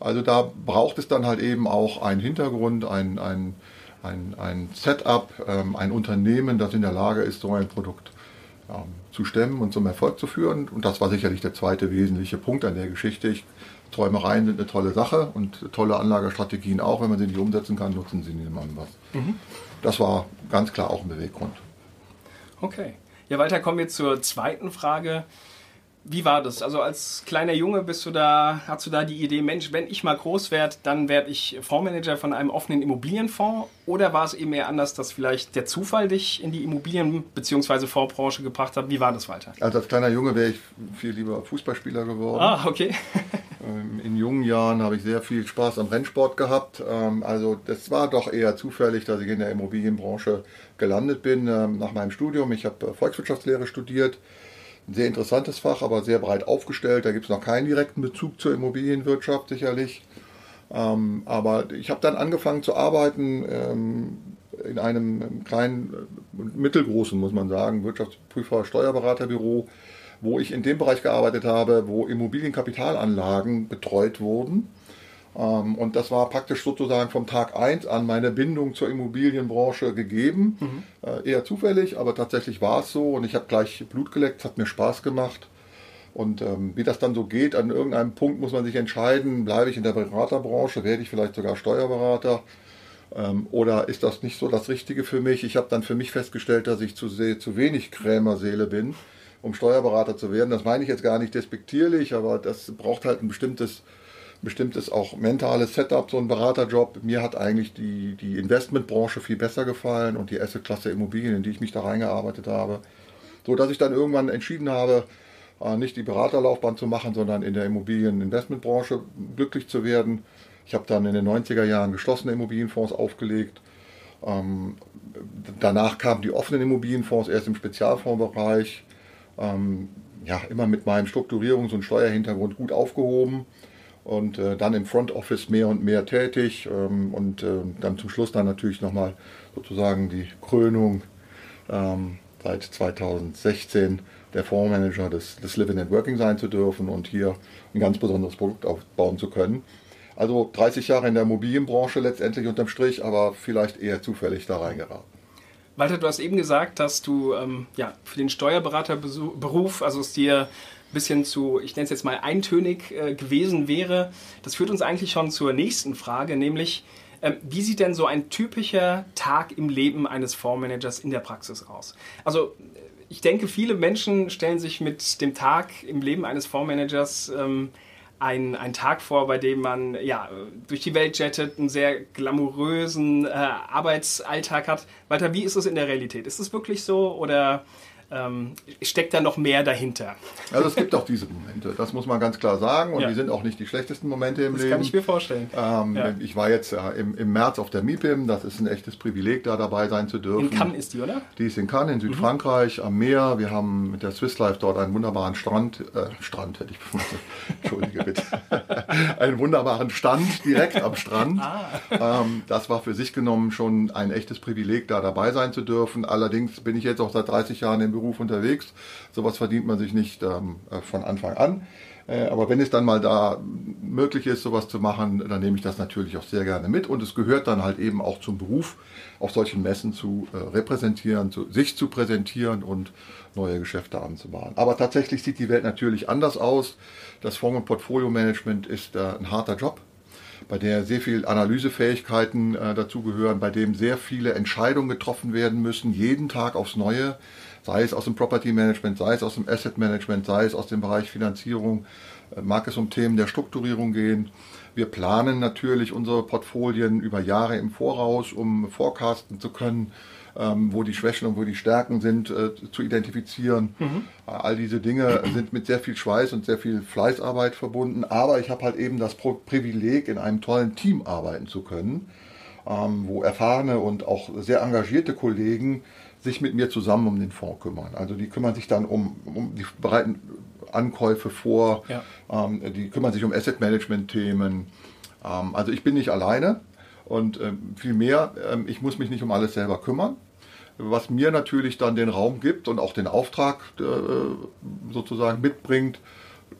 Also 0.00 0.20
da 0.20 0.50
braucht 0.66 0.98
es 0.98 1.08
dann 1.08 1.26
halt 1.26 1.40
eben 1.40 1.66
auch 1.66 2.02
einen 2.02 2.20
Hintergrund, 2.20 2.84
ein, 2.84 3.18
ein, 3.18 3.54
ein, 4.02 4.34
ein 4.38 4.68
Setup, 4.74 5.32
ähm, 5.46 5.74
ein 5.74 5.90
Unternehmen, 5.90 6.58
das 6.58 6.74
in 6.74 6.82
der 6.82 6.92
Lage 6.92 7.22
ist, 7.22 7.40
so 7.40 7.54
ein 7.54 7.68
Produkt 7.68 8.12
ähm, 8.68 8.84
zu 9.12 9.24
stemmen 9.24 9.60
und 9.62 9.72
zum 9.72 9.86
Erfolg 9.86 10.18
zu 10.18 10.26
führen. 10.26 10.68
Und 10.68 10.84
das 10.84 11.00
war 11.00 11.08
sicherlich 11.08 11.40
der 11.40 11.54
zweite 11.54 11.90
wesentliche 11.90 12.36
Punkt 12.36 12.66
an 12.66 12.74
der 12.74 12.88
Geschichte. 12.88 13.28
Ich 13.28 13.44
Träumereien 13.90 14.46
sind 14.46 14.58
eine 14.58 14.66
tolle 14.66 14.92
Sache 14.92 15.30
und 15.34 15.72
tolle 15.72 15.96
Anlagestrategien 15.96 16.80
auch. 16.80 17.00
Wenn 17.00 17.10
man 17.10 17.18
sie 17.18 17.26
nicht 17.26 17.38
umsetzen 17.38 17.76
kann, 17.76 17.94
nutzen 17.94 18.22
sie 18.22 18.32
niemandem 18.32 18.76
was. 18.76 18.88
Mhm. 19.12 19.36
Das 19.82 20.00
war 20.00 20.26
ganz 20.50 20.72
klar 20.72 20.90
auch 20.90 21.02
ein 21.02 21.08
Beweggrund. 21.08 21.54
Okay. 22.60 22.94
Ja, 23.28 23.38
weiter 23.38 23.60
kommen 23.60 23.78
wir 23.78 23.88
zur 23.88 24.22
zweiten 24.22 24.70
Frage. 24.70 25.24
Wie 26.10 26.24
war 26.24 26.42
das? 26.42 26.62
Also 26.62 26.80
als 26.80 27.22
kleiner 27.26 27.52
Junge 27.52 27.82
bist 27.82 28.04
du 28.06 28.10
da, 28.10 28.60
hast 28.66 28.86
du 28.86 28.90
da 28.90 29.04
die 29.04 29.22
Idee, 29.22 29.42
Mensch, 29.42 29.72
wenn 29.72 29.86
ich 29.88 30.04
mal 30.04 30.16
groß 30.16 30.50
werde, 30.50 30.76
dann 30.82 31.08
werde 31.08 31.30
ich 31.30 31.58
Fondsmanager 31.60 32.16
von 32.16 32.32
einem 32.32 32.50
offenen 32.50 32.82
Immobilienfonds? 32.82 33.68
Oder 33.86 34.12
war 34.12 34.24
es 34.24 34.34
eben 34.34 34.52
eher 34.52 34.68
anders, 34.68 34.94
dass 34.94 35.12
vielleicht 35.12 35.54
der 35.56 35.66
Zufall 35.66 36.08
dich 36.08 36.42
in 36.42 36.52
die 36.52 36.64
Immobilien- 36.64 37.22
bzw. 37.34 37.86
Fondsbranche 37.86 38.42
gebracht 38.42 38.76
hat? 38.76 38.88
Wie 38.90 39.00
war 39.00 39.12
das 39.12 39.28
weiter? 39.28 39.52
Also 39.60 39.78
als 39.78 39.88
kleiner 39.88 40.08
Junge 40.08 40.34
wäre 40.34 40.50
ich 40.50 40.60
viel 40.96 41.10
lieber 41.10 41.42
Fußballspieler 41.42 42.04
geworden. 42.04 42.42
Ah, 42.42 42.64
okay. 42.66 42.94
Ähm, 43.60 44.00
in 44.04 44.16
jungen 44.16 44.44
Jahren 44.44 44.82
habe 44.82 44.94
ich 44.94 45.02
sehr 45.02 45.20
viel 45.20 45.44
Spaß 45.44 45.80
am 45.80 45.88
Rennsport 45.88 46.36
gehabt. 46.36 46.80
Ähm, 46.88 47.24
also 47.24 47.58
das 47.66 47.90
war 47.90 48.08
doch 48.08 48.32
eher 48.32 48.56
zufällig, 48.56 49.04
dass 49.04 49.20
ich 49.20 49.26
in 49.26 49.40
der 49.40 49.50
Immobilienbranche 49.50 50.44
gelandet 50.78 51.22
bin 51.22 51.48
ähm, 51.48 51.76
nach 51.76 51.90
meinem 51.90 52.12
Studium. 52.12 52.52
Ich 52.52 52.64
habe 52.64 52.94
Volkswirtschaftslehre 52.94 53.66
studiert 53.66 54.18
ein 54.88 54.94
sehr 54.94 55.06
interessantes 55.06 55.58
Fach, 55.58 55.82
aber 55.82 56.02
sehr 56.02 56.18
breit 56.18 56.46
aufgestellt. 56.48 57.04
Da 57.04 57.12
gibt 57.12 57.24
es 57.24 57.28
noch 57.28 57.40
keinen 57.40 57.66
direkten 57.66 58.00
Bezug 58.00 58.40
zur 58.40 58.54
Immobilienwirtschaft 58.54 59.48
sicherlich. 59.50 60.02
Ähm, 60.70 61.22
aber 61.26 61.70
ich 61.72 61.90
habe 61.90 62.00
dann 62.00 62.16
angefangen 62.16 62.62
zu 62.62 62.74
arbeiten 62.74 63.44
ähm, 63.48 64.18
in 64.64 64.78
einem 64.78 65.44
kleinen, 65.44 66.08
äh, 66.34 66.58
mittelgroßen, 66.58 67.18
muss 67.18 67.32
man 67.32 67.48
sagen, 67.48 67.84
Wirtschaftsprüfer, 67.84 68.64
Steuerberaterbüro, 68.64 69.68
wo 70.20 70.40
ich 70.40 70.52
in 70.52 70.62
dem 70.62 70.78
Bereich 70.78 71.02
gearbeitet 71.02 71.44
habe, 71.44 71.86
wo 71.86 72.06
Immobilienkapitalanlagen 72.06 73.68
betreut 73.68 74.20
wurden. 74.20 74.68
Ähm, 75.36 75.74
und 75.76 75.96
das 75.96 76.10
war 76.10 76.28
praktisch 76.28 76.62
sozusagen 76.62 77.10
vom 77.10 77.26
Tag 77.26 77.56
1 77.56 77.86
an 77.86 78.06
meine 78.06 78.30
Bindung 78.30 78.74
zur 78.74 78.88
Immobilienbranche 78.88 79.94
gegeben. 79.94 80.58
Mhm. 80.60 80.82
Äh, 81.02 81.30
eher 81.30 81.44
zufällig, 81.44 81.98
aber 81.98 82.14
tatsächlich 82.14 82.60
war 82.60 82.80
es 82.80 82.92
so 82.92 83.12
und 83.12 83.24
ich 83.24 83.34
habe 83.34 83.46
gleich 83.48 83.84
Blut 83.88 84.12
geleckt, 84.12 84.44
hat 84.44 84.58
mir 84.58 84.66
Spaß 84.66 85.02
gemacht. 85.02 85.48
Und 86.14 86.42
ähm, 86.42 86.72
wie 86.74 86.84
das 86.84 86.98
dann 86.98 87.14
so 87.14 87.24
geht, 87.24 87.54
an 87.54 87.70
irgendeinem 87.70 88.12
Punkt 88.12 88.40
muss 88.40 88.52
man 88.52 88.64
sich 88.64 88.74
entscheiden, 88.74 89.44
bleibe 89.44 89.70
ich 89.70 89.76
in 89.76 89.82
der 89.82 89.92
Beraterbranche, 89.92 90.82
werde 90.82 91.02
ich 91.02 91.10
vielleicht 91.10 91.34
sogar 91.34 91.54
Steuerberater 91.54 92.42
ähm, 93.14 93.46
oder 93.50 93.88
ist 93.88 94.02
das 94.02 94.22
nicht 94.22 94.38
so 94.38 94.48
das 94.48 94.68
Richtige 94.68 95.04
für 95.04 95.20
mich? 95.20 95.44
Ich 95.44 95.56
habe 95.56 95.68
dann 95.70 95.82
für 95.82 95.94
mich 95.94 96.10
festgestellt, 96.10 96.66
dass 96.66 96.80
ich 96.80 96.96
zu, 96.96 97.08
sehr, 97.08 97.38
zu 97.38 97.56
wenig 97.56 97.90
Krämerseele 97.90 98.66
bin, 98.66 98.94
um 99.42 99.54
Steuerberater 99.54 100.16
zu 100.16 100.32
werden. 100.32 100.50
Das 100.50 100.64
meine 100.64 100.82
ich 100.82 100.88
jetzt 100.88 101.02
gar 101.02 101.18
nicht 101.18 101.34
despektierlich, 101.34 102.14
aber 102.14 102.38
das 102.38 102.72
braucht 102.76 103.04
halt 103.04 103.22
ein 103.22 103.28
bestimmtes 103.28 103.82
bestimmtes 104.42 104.90
auch 104.90 105.16
mentales 105.16 105.74
Setup, 105.74 106.10
so 106.10 106.18
ein 106.18 106.28
Beraterjob. 106.28 107.02
Mir 107.02 107.22
hat 107.22 107.36
eigentlich 107.36 107.74
die, 107.74 108.14
die 108.14 108.38
Investmentbranche 108.38 109.20
viel 109.20 109.36
besser 109.36 109.64
gefallen 109.64 110.16
und 110.16 110.30
die 110.30 110.40
Assetklasse 110.40 110.90
Immobilien, 110.90 111.36
in 111.36 111.42
die 111.42 111.50
ich 111.50 111.60
mich 111.60 111.72
da 111.72 111.80
reingearbeitet 111.80 112.46
habe. 112.46 112.80
So 113.44 113.56
dass 113.56 113.70
ich 113.70 113.78
dann 113.78 113.92
irgendwann 113.92 114.28
entschieden 114.28 114.68
habe, 114.68 115.04
äh, 115.60 115.76
nicht 115.76 115.96
die 115.96 116.02
Beraterlaufbahn 116.02 116.76
zu 116.76 116.86
machen, 116.86 117.14
sondern 117.14 117.42
in 117.42 117.54
der 117.54 117.64
Immobilieninvestmentbranche 117.64 119.00
glücklich 119.36 119.68
zu 119.68 119.84
werden. 119.84 120.22
Ich 120.66 120.74
habe 120.74 120.84
dann 120.86 121.06
in 121.06 121.14
den 121.14 121.26
90er 121.26 121.64
Jahren 121.64 121.92
geschlossene 121.92 122.32
Immobilienfonds 122.32 122.92
aufgelegt. 122.92 123.60
Ähm, 124.24 124.76
danach 125.58 125.98
kamen 125.98 126.22
die 126.22 126.30
offenen 126.30 126.62
Immobilienfonds 126.62 127.28
erst 127.28 127.48
im 127.48 127.54
Spezialfondsbereich. 127.54 128.84
Ähm, 129.38 129.88
ja, 130.24 130.40
immer 130.50 130.66
mit 130.66 130.84
meinem 130.84 131.06
Strukturierungs- 131.06 131.72
und 131.72 131.82
Steuerhintergrund 131.82 132.56
gut 132.56 132.70
aufgehoben 132.70 133.46
und 134.08 134.38
äh, 134.38 134.56
dann 134.56 134.72
im 134.72 134.86
Front 134.86 135.12
Office 135.12 135.50
mehr 135.50 135.68
und 135.68 135.84
mehr 135.84 136.06
tätig 136.06 136.66
ähm, 136.72 137.12
und 137.12 137.42
äh, 137.42 137.58
dann 137.78 137.98
zum 137.98 138.08
Schluss 138.08 138.32
dann 138.32 138.46
natürlich 138.46 138.80
nochmal 138.80 139.12
sozusagen 139.54 140.08
die 140.08 140.26
Krönung 140.40 141.02
ähm, 141.68 142.18
seit 142.42 142.62
2016 142.62 144.00
der 144.32 144.44
Fondsmanager 144.44 145.10
des, 145.10 145.36
des 145.36 145.58
Living 145.58 145.78
and 145.78 145.90
Working 145.90 146.16
sein 146.16 146.38
zu 146.38 146.48
dürfen 146.48 146.88
und 146.88 147.06
hier 147.06 147.34
ein 147.74 147.80
ganz 147.80 147.98
besonderes 147.98 148.36
Produkt 148.36 148.64
aufbauen 148.64 149.18
zu 149.18 149.28
können. 149.28 149.62
Also 150.16 150.48
30 150.54 150.88
Jahre 150.88 151.08
in 151.08 151.14
der 151.14 151.24
Immobilienbranche 151.24 152.00
letztendlich 152.00 152.46
unterm 152.46 152.68
Strich, 152.68 153.04
aber 153.04 153.34
vielleicht 153.34 153.78
eher 153.78 154.00
zufällig 154.00 154.46
da 154.46 154.56
reingeraten. 154.56 155.18
Walter, 155.76 155.98
du 155.98 156.06
hast 156.06 156.18
eben 156.18 156.38
gesagt, 156.38 156.80
dass 156.80 157.02
du 157.02 157.34
ähm, 157.34 157.66
ja, 157.76 157.92
für 158.04 158.18
den 158.18 158.30
Steuerberaterberuf, 158.30 159.82
also 159.82 160.00
es 160.00 160.14
dir 160.14 160.48
bisschen 160.92 161.24
zu, 161.24 161.60
ich 161.60 161.76
nenne 161.76 161.84
es 161.84 161.90
jetzt 161.90 162.04
mal 162.04 162.18
eintönig 162.22 162.90
äh, 162.90 163.14
gewesen 163.14 163.68
wäre. 163.68 164.12
Das 164.42 164.54
führt 164.54 164.70
uns 164.70 164.82
eigentlich 164.82 165.12
schon 165.12 165.30
zur 165.30 165.52
nächsten 165.52 165.94
Frage, 165.94 166.36
nämlich 166.36 166.84
Ähm, 167.20 167.36
wie 167.42 167.62
sieht 167.62 167.80
denn 167.80 167.94
so 167.94 168.06
ein 168.06 168.30
typischer 168.30 169.04
Tag 169.16 169.50
im 169.58 169.68
Leben 169.68 170.06
eines 170.06 170.36
Fondsmanagers 170.36 171.00
in 171.00 171.10
der 171.10 171.18
Praxis 171.18 171.64
aus? 171.64 171.96
Also 172.24 172.54
ich 173.08 173.20
denke, 173.20 173.48
viele 173.48 173.74
Menschen 173.74 174.30
stellen 174.30 174.60
sich 174.60 174.80
mit 174.80 175.20
dem 175.20 175.34
Tag 175.34 175.82
im 175.82 176.00
Leben 176.00 176.24
eines 176.24 176.46
Fondsmanagers 176.46 177.32
ähm, 177.36 177.70
einen 178.20 178.72
Tag 178.72 179.00
vor, 179.02 179.26
bei 179.26 179.38
dem 179.38 179.62
man 179.62 179.96
ja, 180.00 180.28
durch 180.68 180.80
die 180.80 180.94
Welt 180.94 181.18
jettet, 181.18 181.58
einen 181.58 181.68
sehr 181.68 182.00
glamourösen 182.00 183.26
äh, 183.26 183.30
Arbeitsalltag 183.30 184.68
hat. 184.68 184.86
Walter, 185.08 185.32
wie 185.34 185.42
ist 185.42 185.56
es 185.56 185.66
in 185.66 185.74
der 185.74 185.88
Realität? 185.88 186.24
Ist 186.26 186.38
es 186.38 186.52
wirklich 186.52 186.84
so 186.84 187.16
oder 187.16 187.64
ähm, 188.10 188.52
steckt 188.80 189.12
da 189.12 189.20
noch 189.20 189.36
mehr 189.36 189.62
dahinter. 189.62 190.16
Also 190.50 190.68
es 190.68 190.76
gibt 190.76 190.94
auch 190.94 191.04
diese 191.04 191.26
Momente, 191.26 191.74
das 191.76 191.92
muss 191.92 192.06
man 192.06 192.18
ganz 192.18 192.38
klar 192.38 192.58
sagen. 192.58 192.94
Und 192.94 193.02
ja. 193.02 193.08
die 193.08 193.14
sind 193.14 193.28
auch 193.28 193.42
nicht 193.42 193.58
die 193.60 193.66
schlechtesten 193.66 194.08
Momente 194.08 194.42
im 194.42 194.54
das 194.54 194.62
Leben. 194.62 194.70
Das 194.70 194.78
kann 194.78 194.86
ich 194.86 194.92
mir 194.94 195.02
vorstellen. 195.02 195.50
Ähm, 195.54 195.96
ja. 195.96 196.14
Ich 196.18 196.34
war 196.34 196.48
jetzt 196.48 196.72
ja, 196.72 196.90
im, 196.90 197.14
im 197.16 197.32
März 197.32 197.58
auf 197.58 197.68
der 197.68 197.82
MIPIM, 197.82 198.26
das 198.26 198.44
ist 198.44 198.60
ein 198.60 198.66
echtes 198.66 198.96
Privileg, 198.96 199.44
da 199.44 199.56
dabei 199.56 199.88
sein 199.88 200.08
zu 200.08 200.18
dürfen. 200.18 200.50
In 200.50 200.50
Cannes 200.50 200.78
ist 200.78 200.94
die, 200.94 201.00
oder? 201.02 201.20
Die 201.36 201.46
ist 201.46 201.58
in 201.58 201.66
Cannes, 201.66 201.92
in 201.92 202.00
Südfrankreich, 202.00 202.78
mhm. 202.78 202.84
am 202.84 202.94
Meer. 202.94 203.38
Wir 203.38 203.50
haben 203.50 203.90
mit 203.90 204.02
der 204.02 204.12
Swiss 204.12 204.38
Life 204.38 204.58
dort 204.58 204.78
einen 204.78 204.94
wunderbaren 204.94 205.34
Strand, 205.34 205.80
äh, 205.94 206.06
Strand 206.20 206.60
hätte 206.60 206.72
ich 206.72 206.78
Entschuldige 207.62 208.04
bitte, 208.04 208.22
einen 209.20 209.38
wunderbaren 209.38 209.90
Stand 209.90 210.44
direkt 210.46 210.80
am 210.82 210.96
Strand. 210.96 211.40
Ah. 211.40 211.68
Ähm, 211.90 212.42
das 212.46 212.70
war 212.70 212.80
für 212.82 212.94
sich 212.94 213.12
genommen 213.12 213.50
schon 213.50 213.90
ein 213.90 214.10
echtes 214.10 214.38
Privileg, 214.38 214.88
da 214.88 215.00
dabei 215.00 215.32
sein 215.32 215.52
zu 215.52 215.60
dürfen. 215.60 216.06
Allerdings 216.06 216.60
bin 216.60 216.74
ich 216.76 216.84
jetzt 216.84 217.00
auch 217.00 217.12
seit 217.12 217.28
30 217.28 217.60
Jahren 217.60 217.82
im 217.82 217.97
Beruf 217.98 218.20
unterwegs. 218.20 218.72
Sowas 219.12 219.36
verdient 219.36 219.66
man 219.66 219.78
sich 219.78 219.92
nicht 219.92 220.22
ähm, 220.22 220.56
äh, 220.70 220.80
von 220.80 221.04
Anfang 221.04 221.36
an. 221.36 221.66
Äh, 222.08 222.28
aber 222.28 222.48
wenn 222.48 222.58
es 222.60 222.70
dann 222.70 222.84
mal 222.84 223.00
da 223.00 223.38
möglich 223.82 224.26
ist, 224.26 224.42
sowas 224.42 224.66
zu 224.66 224.80
machen, 224.80 225.22
dann 225.28 225.40
nehme 225.40 225.56
ich 225.56 225.62
das 225.62 225.76
natürlich 225.76 226.16
auch 226.16 226.22
sehr 226.22 226.44
gerne 226.44 226.68
mit. 226.68 226.86
Und 226.86 227.02
es 227.02 227.14
gehört 227.14 227.46
dann 227.46 227.62
halt 227.62 227.78
eben 227.78 228.00
auch 228.00 228.20
zum 228.20 228.38
Beruf, 228.38 228.76
auf 229.20 229.30
solchen 229.30 229.62
Messen 229.62 229.92
zu 229.92 230.26
äh, 230.32 230.36
repräsentieren, 230.36 231.30
zu, 231.30 231.50
sich 231.52 231.76
zu 231.76 231.88
präsentieren 231.88 232.62
und 232.62 232.92
neue 233.34 233.58
Geschäfte 233.58 234.00
anzubahnen. 234.00 234.52
Aber 234.56 234.76
tatsächlich 234.76 235.22
sieht 235.22 235.38
die 235.38 235.50
Welt 235.50 235.64
natürlich 235.64 236.08
anders 236.08 236.38
aus. 236.38 236.76
Das 237.20 237.36
Fonds- 237.36 237.58
und 237.58 237.66
Portfolio-Management 237.66 238.66
ist 238.66 238.96
äh, 238.96 239.00
ein 239.18 239.30
harter 239.30 239.56
Job 239.56 239.80
bei 240.48 240.56
der 240.56 240.84
sehr 240.84 241.00
viel 241.00 241.26
Analysefähigkeiten 241.26 242.54
äh, 242.54 242.74
dazugehören, 242.74 243.40
bei 243.40 243.50
dem 243.50 243.74
sehr 243.74 243.98
viele 243.98 244.32
Entscheidungen 244.32 244.88
getroffen 244.88 245.32
werden 245.32 245.60
müssen, 245.60 245.92
jeden 245.92 246.28
Tag 246.28 246.54
aufs 246.54 246.76
Neue 246.76 247.18
sei 247.68 247.82
es 247.82 247.92
aus 247.92 248.04
dem 248.04 248.14
Property 248.14 248.54
Management, 248.54 248.96
sei 248.96 249.12
es 249.12 249.22
aus 249.22 249.34
dem 249.34 249.46
Asset 249.46 249.76
Management, 249.76 250.24
sei 250.24 250.46
es 250.46 250.54
aus 250.54 250.68
dem 250.68 250.80
Bereich 250.80 251.10
Finanzierung, 251.10 251.84
äh, 252.34 252.40
mag 252.40 252.66
es 252.66 252.78
um 252.78 252.88
Themen 252.88 253.18
der 253.18 253.26
Strukturierung 253.26 253.92
gehen. 253.92 254.30
Wir 254.74 254.86
planen 254.86 255.38
natürlich 255.38 255.92
unsere 255.92 256.22
Portfolien 256.22 257.00
über 257.00 257.20
Jahre 257.20 257.58
im 257.58 257.70
Voraus, 257.70 258.32
um 258.32 258.70
forecasten 258.70 259.38
zu 259.38 259.50
können, 259.50 259.92
ähm, 260.34 260.72
wo 260.72 260.82
die 260.82 260.94
Schwächen 260.94 261.28
und 261.28 261.36
wo 261.36 261.44
die 261.44 261.54
Stärken 261.54 262.00
sind, 262.00 262.30
äh, 262.30 262.54
zu 262.72 262.80
identifizieren. 262.80 263.74
Mhm. 263.78 264.04
All 264.24 264.56
diese 264.56 264.80
Dinge 264.80 265.20
sind 265.34 265.52
mit 265.52 265.66
sehr 265.66 265.78
viel 265.78 265.94
Schweiß 265.94 266.32
und 266.32 266.46
sehr 266.46 266.56
viel 266.56 266.80
Fleißarbeit 266.80 267.54
verbunden. 267.54 268.02
Aber 268.04 268.40
ich 268.40 268.48
habe 268.48 268.62
halt 268.62 268.76
eben 268.76 268.98
das 268.98 269.14
Privileg, 269.14 270.08
in 270.08 270.16
einem 270.16 270.40
tollen 270.40 270.74
Team 270.74 271.02
arbeiten 271.02 271.46
zu 271.46 271.60
können, 271.60 272.08
ähm, 272.66 273.04
wo 273.08 273.22
erfahrene 273.22 273.78
und 273.78 274.08
auch 274.08 274.30
sehr 274.38 274.62
engagierte 274.62 275.12
Kollegen 275.12 275.82
sich 276.20 276.40
mit 276.40 276.54
mir 276.54 276.70
zusammen 276.70 277.06
um 277.06 277.20
den 277.20 277.30
Fonds 277.30 277.60
kümmern. 277.62 277.94
Also 277.94 278.14
die 278.14 278.28
kümmern 278.28 278.54
sich 278.54 278.66
dann 278.66 278.84
um, 278.84 279.16
um 279.24 279.54
die 279.54 279.64
bereiten 279.80 280.20
Ankäufe 280.72 281.30
vor, 281.30 281.84
ja. 281.88 282.02
ähm, 282.30 282.60
die 282.74 282.90
kümmern 282.90 283.12
sich 283.12 283.24
um 283.24 283.32
Asset 283.32 283.60
Management 283.60 284.10
Themen. 284.10 284.66
Ähm, 285.24 285.54
also 285.54 285.72
ich 285.72 285.82
bin 285.82 285.94
nicht 285.94 286.10
alleine 286.10 286.60
und 287.04 287.40
ähm, 287.40 287.74
vielmehr, 287.76 288.34
ähm, 288.52 288.66
ich 288.68 288.82
muss 288.82 288.98
mich 288.98 289.10
nicht 289.10 289.22
um 289.22 289.30
alles 289.30 289.54
selber 289.54 289.80
kümmern. 289.80 290.16
Was 290.80 291.10
mir 291.10 291.32
natürlich 291.32 291.76
dann 291.76 291.96
den 291.96 292.08
Raum 292.08 292.38
gibt 292.38 292.68
und 292.68 292.78
auch 292.78 292.92
den 292.92 293.08
Auftrag 293.08 293.58
äh, 293.80 293.82
sozusagen 294.92 295.40
mitbringt, 295.40 295.98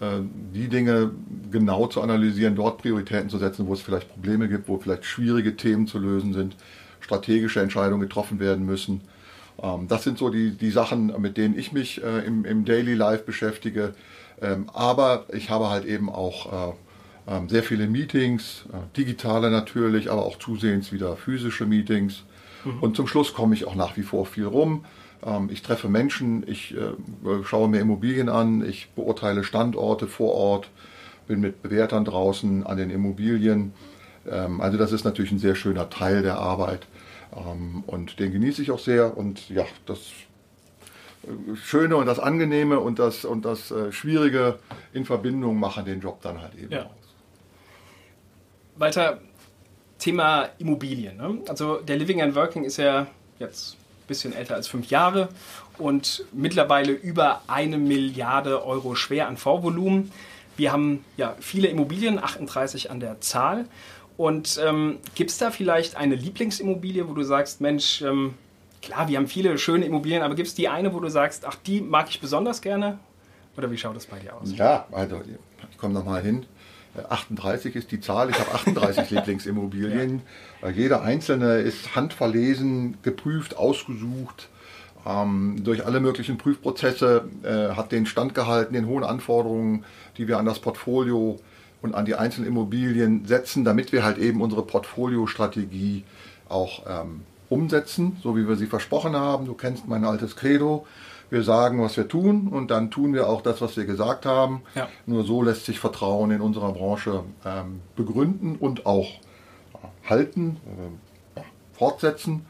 äh, 0.01 0.21
die 0.55 0.69
Dinge 0.69 1.13
genau 1.53 1.87
zu 1.87 2.01
analysieren, 2.03 2.57
dort 2.57 2.79
Prioritäten 2.79 3.31
zu 3.31 3.39
setzen, 3.39 3.67
wo 3.69 3.75
es 3.75 3.81
vielleicht 3.81 4.13
Probleme 4.13 4.49
gibt, 4.49 4.69
wo 4.69 4.79
vielleicht 4.79 5.05
schwierige 5.05 5.57
Themen 5.57 5.87
zu 5.87 5.99
lösen 5.99 6.33
sind, 6.33 6.57
strategische 7.01 7.61
Entscheidungen 7.61 8.01
getroffen 8.01 8.41
werden 8.41 8.67
müssen. 8.67 9.03
Ähm, 9.63 9.89
das 9.89 10.05
sind 10.05 10.19
so 10.19 10.31
die, 10.31 10.53
die 10.53 10.71
Sachen, 10.71 11.13
mit 11.21 11.37
denen 11.37 11.59
ich 11.59 11.73
mich 11.73 12.03
äh, 12.03 12.25
im, 12.27 12.45
im 12.45 12.65
Daily 12.65 12.95
Life 12.95 13.25
beschäftige. 13.25 13.95
Ähm, 14.41 14.67
aber 14.73 15.27
ich 15.33 15.51
habe 15.51 15.71
halt 15.71 15.85
eben 15.85 16.11
auch 16.11 16.71
äh, 16.71 16.73
äh, 17.29 17.49
sehr 17.49 17.63
viele 17.63 17.87
Meetings, 17.87 18.65
äh, 18.73 18.97
digitale 18.97 19.51
natürlich, 19.51 20.11
aber 20.11 20.25
auch 20.25 20.39
zusehends 20.39 20.93
wieder 20.93 21.17
physische 21.17 21.67
Meetings. 21.67 22.25
Mhm. 22.65 22.81
Und 22.81 22.97
zum 22.97 23.07
Schluss 23.07 23.35
komme 23.35 23.55
ich 23.55 23.67
auch 23.67 23.75
nach 23.75 23.97
wie 23.97 24.03
vor 24.03 24.27
viel 24.27 24.47
rum. 24.47 24.85
Ähm, 25.25 25.49
ich 25.53 25.63
treffe 25.63 25.89
Menschen, 25.89 26.45
ich 26.47 26.75
äh, 26.77 26.93
schaue 27.45 27.69
mir 27.69 27.81
Immobilien 27.81 28.29
an, 28.29 28.65
ich 28.67 28.91
beurteile 28.95 29.45
Standorte 29.45 30.07
vor 30.07 30.35
Ort, 30.35 30.71
bin 31.27 31.41
mit 31.41 31.63
Bewertern 31.63 32.05
draußen 32.05 32.65
an 32.67 32.77
den 32.77 32.91
Immobilien. 32.91 33.73
Ähm, 34.31 34.61
also 34.61 34.79
das 34.79 34.93
ist 34.93 35.05
natürlich 35.05 35.33
ein 35.33 35.39
sehr 35.39 35.55
schöner 35.55 35.91
Teil 35.91 36.23
der 36.23 36.39
Arbeit. 36.39 36.87
Ähm, 37.37 37.85
und 37.87 38.19
den 38.19 38.33
genieße 38.33 38.63
ich 38.63 38.71
auch 38.71 38.79
sehr. 38.79 39.17
Und 39.17 39.49
ja, 39.51 39.67
das 39.87 39.99
äh, 41.23 41.57
Schöne 41.57 41.97
und 41.97 42.07
das 42.07 42.19
Angenehme 42.19 42.81
und 42.81 42.99
das, 42.99 43.25
und 43.25 43.45
das 43.45 43.71
äh, 43.71 43.93
Schwierige 43.93 44.59
in 44.93 45.05
Verbindung 45.05 45.59
machen 45.59 45.85
den 45.85 46.01
Job 46.01 46.21
dann 46.23 46.41
halt 46.41 46.55
eben 46.55 46.73
ja. 46.73 46.85
aus. 46.85 46.91
Weiter 48.77 49.21
Thema 49.99 50.49
Immobilien. 50.59 51.17
Ne? 51.17 51.39
Also 51.49 51.79
der 51.79 51.97
Living 51.97 52.23
and 52.23 52.35
Working 52.35 52.65
ist 52.65 52.77
ja 52.77 53.09
jetzt 53.39 53.75
ein 53.75 54.07
bisschen 54.07 54.33
älter 54.33 54.55
als 54.55 54.69
fünf 54.69 54.89
Jahre 54.91 55.29
und 55.77 56.25
mittlerweile 56.33 56.93
über 56.93 57.43
eine 57.49 57.79
Milliarde 57.79 58.65
Euro 58.65 58.95
schwer 58.95 59.29
an 59.29 59.37
Vorvolumen. 59.37 60.13
Wir 60.57 60.73
haben 60.73 61.05
ja 61.17 61.37
viele 61.41 61.69
Immobilien, 61.69 62.19
38 62.19 62.91
an 62.91 63.01
der 63.01 63.21
Zahl. 63.21 63.67
Und 64.19 64.61
ähm, 64.67 64.99
gibt 65.15 65.31
es 65.31 65.39
da 65.39 65.53
vielleicht 65.53 65.97
eine 65.97 66.17
Lieblingsimmobilie, 66.17 67.09
wo 67.09 67.15
du 67.15 67.23
sagst, 67.23 67.61
Mensch, 67.61 68.03
ähm, 68.03 68.35
klar, 68.83 69.09
wir 69.09 69.17
haben 69.17 69.29
viele 69.29 69.57
schöne 69.59 69.87
Immobilien, 69.87 70.23
aber 70.23 70.35
gibt 70.35 70.49
es 70.49 70.55
die 70.57 70.69
eine, 70.69 70.93
wo 70.93 70.99
du 70.99 71.09
sagst, 71.09 71.45
ach, 71.47 71.55
die 71.55 71.81
mag 71.81 72.09
ich 72.11 72.21
besonders 72.21 72.61
gerne? 72.61 72.99
Oder 73.57 73.71
wie 73.71 73.79
schaut 73.79 73.95
das 73.95 74.07
bei 74.07 74.19
dir 74.19 74.35
aus? 74.35 74.53
Ja, 74.57 74.87
also 74.91 75.23
ich 75.71 75.79
komme 75.79 75.95
nochmal 75.95 76.23
hin. 76.23 76.47
38 77.09 77.77
ist 77.77 77.93
die 77.93 78.01
Zahl. 78.01 78.29
Ich 78.31 78.39
habe 78.41 78.53
38 78.53 79.09
Lieblingsimmobilien. 79.13 80.23
Ja. 80.63 80.71
Jeder 80.71 81.03
einzelne 81.03 81.59
ist 81.59 81.95
handverlesen, 81.95 82.99
geprüft, 83.03 83.57
ausgesucht, 83.57 84.49
ähm, 85.07 85.61
durch 85.63 85.87
alle 85.87 86.01
möglichen 86.01 86.39
Prüfprozesse, 86.39 87.29
äh, 87.45 87.77
hat 87.77 87.93
den 87.93 88.05
Stand 88.05 88.35
gehalten, 88.35 88.75
den 88.75 88.89
hohen 88.89 89.05
Anforderungen, 89.05 89.85
die 90.17 90.27
wir 90.27 90.39
an 90.39 90.45
das 90.45 90.59
Portfolio 90.59 91.39
und 91.83 91.95
an 91.95 92.05
die 92.05 92.15
einzelnen 92.15 92.49
Immobilien 92.49 93.25
setzen, 93.27 93.65
damit 93.65 93.93
wir 93.93 94.05
halt 94.05 94.19
eben 94.19 94.41
unsere 94.41 94.63
Portfoliostrategie 94.63 96.05
auch 96.49 96.83
ähm, 96.89 97.23
umsetzen, 97.49 98.17
so 98.23 98.37
wie 98.37 98.49
wir 98.49 98.57
sie 98.57 98.67
versprochen 98.67 99.17
haben. 99.17 99.47
Du 99.47 99.55
kennst 99.55 99.87
mein 99.87 100.05
altes 100.05 100.37
Credo. 100.37 100.87
Wir 101.31 101.43
sagen, 101.43 101.83
was 101.83 101.97
wir 101.97 102.09
tun 102.09 102.49
und 102.49 102.71
dann 102.71 102.91
tun 102.91 103.13
wir 103.13 103.29
auch 103.29 103.43
das, 103.43 103.61
was 103.61 103.77
wir 103.77 103.85
gesagt 103.85 104.25
haben. 104.25 104.63
Ja. 104.75 104.89
Nur 105.05 105.25
so 105.25 105.43
lässt 105.43 105.67
sich 105.67 105.79
Vertrauen 105.79 106.31
in 106.31 106.41
unserer 106.41 106.73
Branche 106.73 107.23
ähm, 107.45 107.81
begründen 107.97 108.57
und 108.57 108.87
auch 108.87 109.09
äh, 109.09 110.09
halten, 110.09 110.57
äh, 111.37 111.41
fortsetzen. 111.75 112.47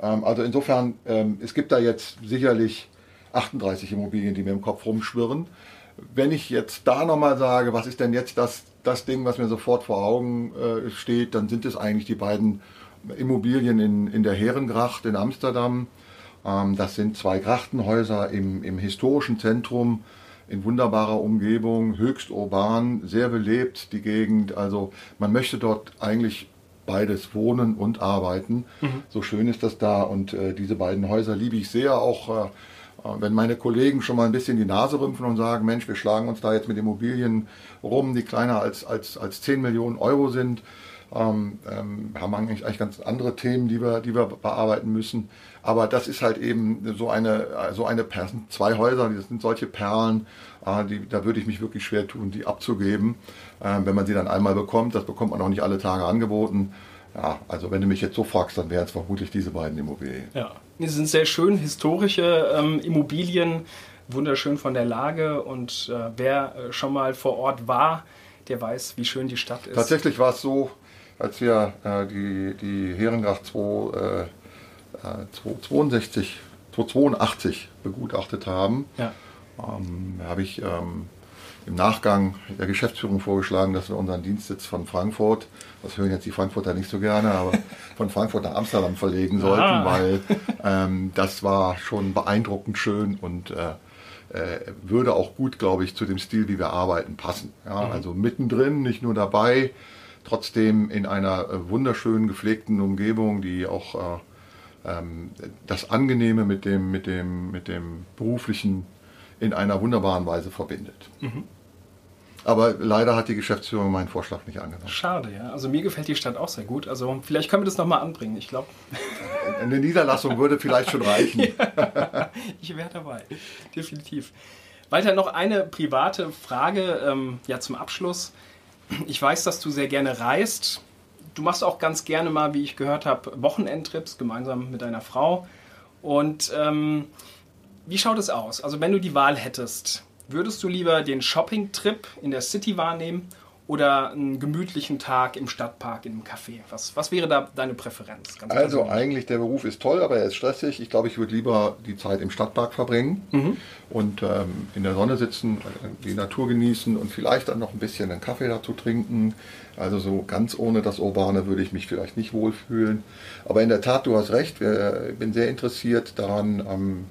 Ähm, 0.00 0.22
also 0.24 0.42
insofern, 0.44 0.94
ähm, 1.06 1.38
es 1.42 1.54
gibt 1.54 1.72
da 1.72 1.78
jetzt 1.78 2.18
sicherlich 2.24 2.88
38 3.32 3.92
Immobilien, 3.92 4.34
die 4.34 4.42
mir 4.42 4.52
im 4.52 4.62
Kopf 4.62 4.86
rumschwirren. 4.86 5.46
Wenn 6.14 6.32
ich 6.32 6.50
jetzt 6.50 6.86
da 6.86 7.04
nochmal 7.04 7.38
sage, 7.38 7.72
was 7.72 7.86
ist 7.86 8.00
denn 8.00 8.12
jetzt 8.12 8.38
das 8.38 8.64
das 8.82 9.04
Ding, 9.04 9.24
was 9.24 9.38
mir 9.38 9.48
sofort 9.48 9.84
vor 9.84 10.04
Augen 10.04 10.52
äh, 10.54 10.90
steht, 10.90 11.34
dann 11.34 11.48
sind 11.48 11.64
es 11.64 11.76
eigentlich 11.76 12.06
die 12.06 12.14
beiden 12.14 12.60
Immobilien 13.16 13.78
in, 13.78 14.06
in 14.06 14.22
der 14.22 14.34
Herengracht 14.34 15.04
in 15.06 15.16
Amsterdam. 15.16 15.86
Ähm, 16.44 16.76
das 16.76 16.94
sind 16.94 17.16
zwei 17.16 17.38
Grachtenhäuser 17.38 18.30
im, 18.30 18.62
im 18.62 18.78
historischen 18.78 19.38
Zentrum 19.38 20.04
in 20.48 20.64
wunderbarer 20.64 21.20
Umgebung, 21.20 21.96
höchst 21.96 22.30
urban, 22.30 23.02
sehr 23.04 23.28
belebt 23.28 23.92
die 23.92 24.02
Gegend. 24.02 24.56
Also 24.56 24.92
man 25.18 25.32
möchte 25.32 25.58
dort 25.58 25.92
eigentlich 26.00 26.48
beides 26.86 27.34
wohnen 27.34 27.76
und 27.76 28.02
arbeiten. 28.02 28.64
Mhm. 28.80 29.04
So 29.10 29.22
schön 29.22 29.46
ist 29.46 29.62
das 29.62 29.78
da 29.78 30.02
und 30.02 30.32
äh, 30.32 30.52
diese 30.54 30.74
beiden 30.74 31.08
Häuser 31.08 31.36
liebe 31.36 31.56
ich 31.56 31.70
sehr. 31.70 31.98
Auch 31.98 32.46
äh, 32.46 32.48
wenn 33.18 33.32
meine 33.32 33.56
Kollegen 33.56 34.02
schon 34.02 34.16
mal 34.16 34.26
ein 34.26 34.32
bisschen 34.32 34.56
die 34.56 34.64
Nase 34.64 35.00
rümpfen 35.00 35.26
und 35.26 35.36
sagen, 35.36 35.64
Mensch, 35.64 35.88
wir 35.88 35.94
schlagen 35.94 36.28
uns 36.28 36.40
da 36.40 36.52
jetzt 36.52 36.68
mit 36.68 36.76
Immobilien 36.76 37.48
rum, 37.82 38.14
die 38.14 38.22
kleiner 38.22 38.60
als, 38.60 38.84
als, 38.84 39.16
als 39.16 39.40
10 39.42 39.60
Millionen 39.60 39.96
Euro 39.96 40.28
sind, 40.28 40.62
ähm, 41.12 41.58
ähm, 41.68 42.14
haben 42.18 42.34
eigentlich, 42.34 42.64
eigentlich 42.64 42.78
ganz 42.78 43.00
andere 43.00 43.34
Themen, 43.34 43.68
die 43.68 43.80
wir, 43.80 44.00
die 44.00 44.14
wir 44.14 44.26
bearbeiten 44.26 44.92
müssen. 44.92 45.28
Aber 45.62 45.86
das 45.86 46.08
ist 46.08 46.22
halt 46.22 46.38
eben 46.38 46.94
so 46.96 47.10
eine, 47.10 47.46
so 47.72 47.84
eine 47.84 48.04
Perlen, 48.04 48.46
zwei 48.48 48.78
Häuser, 48.78 49.10
das 49.10 49.28
sind 49.28 49.42
solche 49.42 49.66
Perlen, 49.66 50.26
äh, 50.64 50.84
die, 50.84 51.08
da 51.08 51.24
würde 51.24 51.40
ich 51.40 51.46
mich 51.46 51.60
wirklich 51.60 51.84
schwer 51.84 52.06
tun, 52.06 52.30
die 52.30 52.46
abzugeben. 52.46 53.16
Äh, 53.60 53.80
wenn 53.84 53.94
man 53.94 54.06
sie 54.06 54.14
dann 54.14 54.28
einmal 54.28 54.54
bekommt, 54.54 54.94
das 54.94 55.04
bekommt 55.04 55.32
man 55.32 55.40
auch 55.40 55.48
nicht 55.48 55.62
alle 55.62 55.78
Tage 55.78 56.04
angeboten. 56.04 56.72
Ja, 57.14 57.40
also 57.48 57.70
wenn 57.70 57.80
du 57.80 57.86
mich 57.86 58.00
jetzt 58.00 58.14
so 58.14 58.24
fragst, 58.24 58.56
dann 58.58 58.70
wären 58.70 58.84
es 58.84 58.92
vermutlich 58.92 59.30
diese 59.30 59.50
beiden 59.50 59.76
Immobilien. 59.78 60.28
Ja, 60.34 60.52
die 60.78 60.88
sind 60.88 61.08
sehr 61.08 61.24
schön 61.24 61.56
historische 61.56 62.52
ähm, 62.56 62.80
Immobilien, 62.80 63.66
wunderschön 64.08 64.58
von 64.58 64.74
der 64.74 64.84
Lage 64.84 65.42
und 65.42 65.90
äh, 65.92 66.10
wer 66.16 66.54
äh, 66.54 66.72
schon 66.72 66.92
mal 66.92 67.14
vor 67.14 67.38
Ort 67.38 67.66
war, 67.66 68.04
der 68.48 68.60
weiß, 68.60 68.94
wie 68.96 69.04
schön 69.04 69.28
die 69.28 69.36
Stadt 69.36 69.66
ist. 69.66 69.74
Tatsächlich 69.74 70.18
war 70.18 70.30
es 70.30 70.40
so, 70.40 70.70
als 71.18 71.40
wir 71.40 71.72
äh, 71.84 72.06
die, 72.06 72.54
die 72.60 72.94
Herengracht 72.94 73.46
2, 73.46 74.28
262, 75.32 76.38
282 76.74 77.68
begutachtet 77.82 78.46
haben, 78.46 78.86
ja. 78.98 79.12
ähm, 79.58 80.20
habe 80.26 80.42
ich 80.42 80.62
ähm, 80.62 81.08
im 81.66 81.74
Nachgang 81.74 82.34
der 82.58 82.66
Geschäftsführung 82.66 83.20
vorgeschlagen, 83.20 83.72
dass 83.72 83.88
wir 83.88 83.96
unseren 83.96 84.22
Dienstsitz 84.22 84.66
von 84.66 84.86
Frankfurt, 84.86 85.46
das 85.82 85.96
hören 85.96 86.10
jetzt 86.10 86.26
die 86.26 86.30
Frankfurter 86.30 86.74
nicht 86.74 86.90
so 86.90 86.98
gerne, 87.00 87.32
aber 87.32 87.52
von 87.96 88.10
Frankfurt 88.10 88.44
nach 88.44 88.54
Amsterdam 88.54 88.96
verlegen 88.96 89.40
sollten, 89.40 89.62
ah. 89.62 89.84
weil 89.84 90.20
ähm, 90.64 91.12
das 91.14 91.42
war 91.42 91.76
schon 91.78 92.14
beeindruckend 92.14 92.78
schön 92.78 93.16
und 93.20 93.50
äh, 93.50 93.74
äh, 94.30 94.72
würde 94.82 95.14
auch 95.14 95.34
gut, 95.36 95.58
glaube 95.58 95.84
ich, 95.84 95.96
zu 95.96 96.04
dem 96.04 96.18
Stil, 96.18 96.48
wie 96.48 96.58
wir 96.58 96.70
arbeiten, 96.70 97.16
passen. 97.16 97.52
Ja, 97.64 97.86
mhm. 97.86 97.92
Also 97.92 98.14
mittendrin, 98.14 98.82
nicht 98.82 99.02
nur 99.02 99.14
dabei, 99.14 99.72
trotzdem 100.24 100.90
in 100.90 101.06
einer 101.06 101.50
äh, 101.50 101.68
wunderschönen, 101.68 102.28
gepflegten 102.28 102.80
Umgebung, 102.80 103.42
die 103.42 103.66
auch 103.66 103.94
äh, 103.94 104.20
ähm, 104.84 105.30
das 105.66 105.90
Angenehme 105.90 106.44
mit 106.44 106.64
dem, 106.64 106.90
mit, 106.90 107.06
dem, 107.06 107.50
mit 107.50 107.68
dem 107.68 108.06
Beruflichen 108.16 108.86
in 109.40 109.52
einer 109.52 109.80
wunderbaren 109.80 110.26
Weise 110.26 110.50
verbindet. 110.50 111.08
Mhm. 111.20 111.44
Aber 112.44 112.74
leider 112.78 113.16
hat 113.16 113.28
die 113.28 113.34
Geschäftsführung 113.34 113.90
meinen 113.90 114.08
Vorschlag 114.08 114.46
nicht 114.46 114.58
angenommen. 114.58 114.88
Schade, 114.88 115.30
ja. 115.30 115.50
Also 115.50 115.68
mir 115.68 115.82
gefällt 115.82 116.08
die 116.08 116.14
Stadt 116.14 116.36
auch 116.36 116.48
sehr 116.48 116.64
gut. 116.64 116.88
Also 116.88 117.20
vielleicht 117.22 117.50
können 117.50 117.62
wir 117.62 117.66
das 117.66 117.76
nochmal 117.76 118.00
anbringen, 118.00 118.36
ich 118.36 118.48
glaube. 118.48 118.68
Eine 119.60 119.78
Niederlassung 119.78 120.38
würde 120.38 120.58
vielleicht 120.58 120.90
schon 120.90 121.02
reichen. 121.02 121.40
ja, 121.58 122.30
ich 122.62 122.76
wäre 122.76 122.88
dabei, 122.90 123.22
definitiv. 123.74 124.32
Weiter 124.88 125.14
noch 125.14 125.28
eine 125.28 125.60
private 125.64 126.30
Frage 126.30 127.00
ähm, 127.06 127.40
ja, 127.46 127.60
zum 127.60 127.76
Abschluss. 127.76 128.32
Ich 129.06 129.20
weiß, 129.20 129.44
dass 129.44 129.60
du 129.60 129.70
sehr 129.70 129.86
gerne 129.86 130.18
reist. 130.18 130.82
Du 131.34 131.42
machst 131.42 131.62
auch 131.62 131.78
ganz 131.78 132.04
gerne 132.04 132.30
mal, 132.30 132.54
wie 132.54 132.62
ich 132.62 132.76
gehört 132.76 133.06
habe, 133.06 133.40
Wochenendtrips 133.40 134.18
gemeinsam 134.18 134.70
mit 134.70 134.82
deiner 134.82 135.00
Frau. 135.00 135.46
Und 136.02 136.52
ähm, 136.56 137.06
wie 137.86 137.98
schaut 137.98 138.18
es 138.18 138.30
aus? 138.30 138.60
Also 138.60 138.80
wenn 138.80 138.92
du 138.92 139.00
die 139.00 139.14
Wahl 139.14 139.36
hättest, 139.36 140.04
Würdest 140.32 140.62
du 140.62 140.68
lieber 140.68 141.02
den 141.02 141.22
Shopping-Trip 141.22 142.06
in 142.22 142.30
der 142.30 142.40
City 142.40 142.76
wahrnehmen 142.76 143.26
oder 143.66 144.12
einen 144.12 144.38
gemütlichen 144.38 145.00
Tag 145.00 145.36
im 145.36 145.48
Stadtpark 145.48 146.06
in 146.06 146.12
einem 146.12 146.22
Café? 146.22 146.60
Was, 146.70 146.94
was 146.94 147.10
wäre 147.10 147.26
da 147.26 147.48
deine 147.56 147.74
Präferenz? 147.74 148.36
also 148.48 148.88
eigentlich 148.88 149.26
der 149.26 149.38
Beruf 149.38 149.64
ist 149.64 149.82
toll, 149.82 150.00
aber 150.02 150.18
er 150.18 150.26
ist 150.26 150.36
stressig. 150.36 150.80
Ich 150.80 150.88
glaube, 150.88 151.08
ich 151.08 151.18
würde 151.18 151.34
lieber 151.34 151.76
die 151.84 151.96
Zeit 151.96 152.20
im 152.20 152.30
Stadtpark 152.30 152.74
verbringen 152.74 153.26
mhm. 153.32 153.56
und 153.90 154.22
ähm, 154.22 154.68
in 154.76 154.84
der 154.84 154.94
Sonne 154.94 155.16
sitzen, 155.16 155.60
die 156.04 156.14
Natur 156.14 156.46
genießen 156.46 156.96
und 156.96 157.10
vielleicht 157.10 157.48
dann 157.48 157.58
noch 157.58 157.72
ein 157.72 157.80
bisschen 157.80 158.12
einen 158.12 158.20
Kaffee 158.20 158.46
dazu 158.46 158.72
trinken. 158.72 159.34
Also 159.76 159.98
so 159.98 160.22
ganz 160.24 160.56
ohne 160.56 160.80
das 160.80 161.00
Urbane 161.00 161.46
würde 161.46 161.62
ich 161.62 161.72
mich 161.72 161.88
vielleicht 161.88 162.16
nicht 162.16 162.32
wohlfühlen. 162.32 163.02
Aber 163.46 163.62
in 163.62 163.68
der 163.68 163.80
Tat, 163.80 164.06
du 164.06 164.16
hast 164.16 164.30
recht, 164.30 164.60
ich 164.60 165.18
bin 165.18 165.32
sehr 165.32 165.48
interessiert 165.48 166.12
daran, 166.20 166.60
ähm, 166.60 166.66
ähm, 166.70 167.06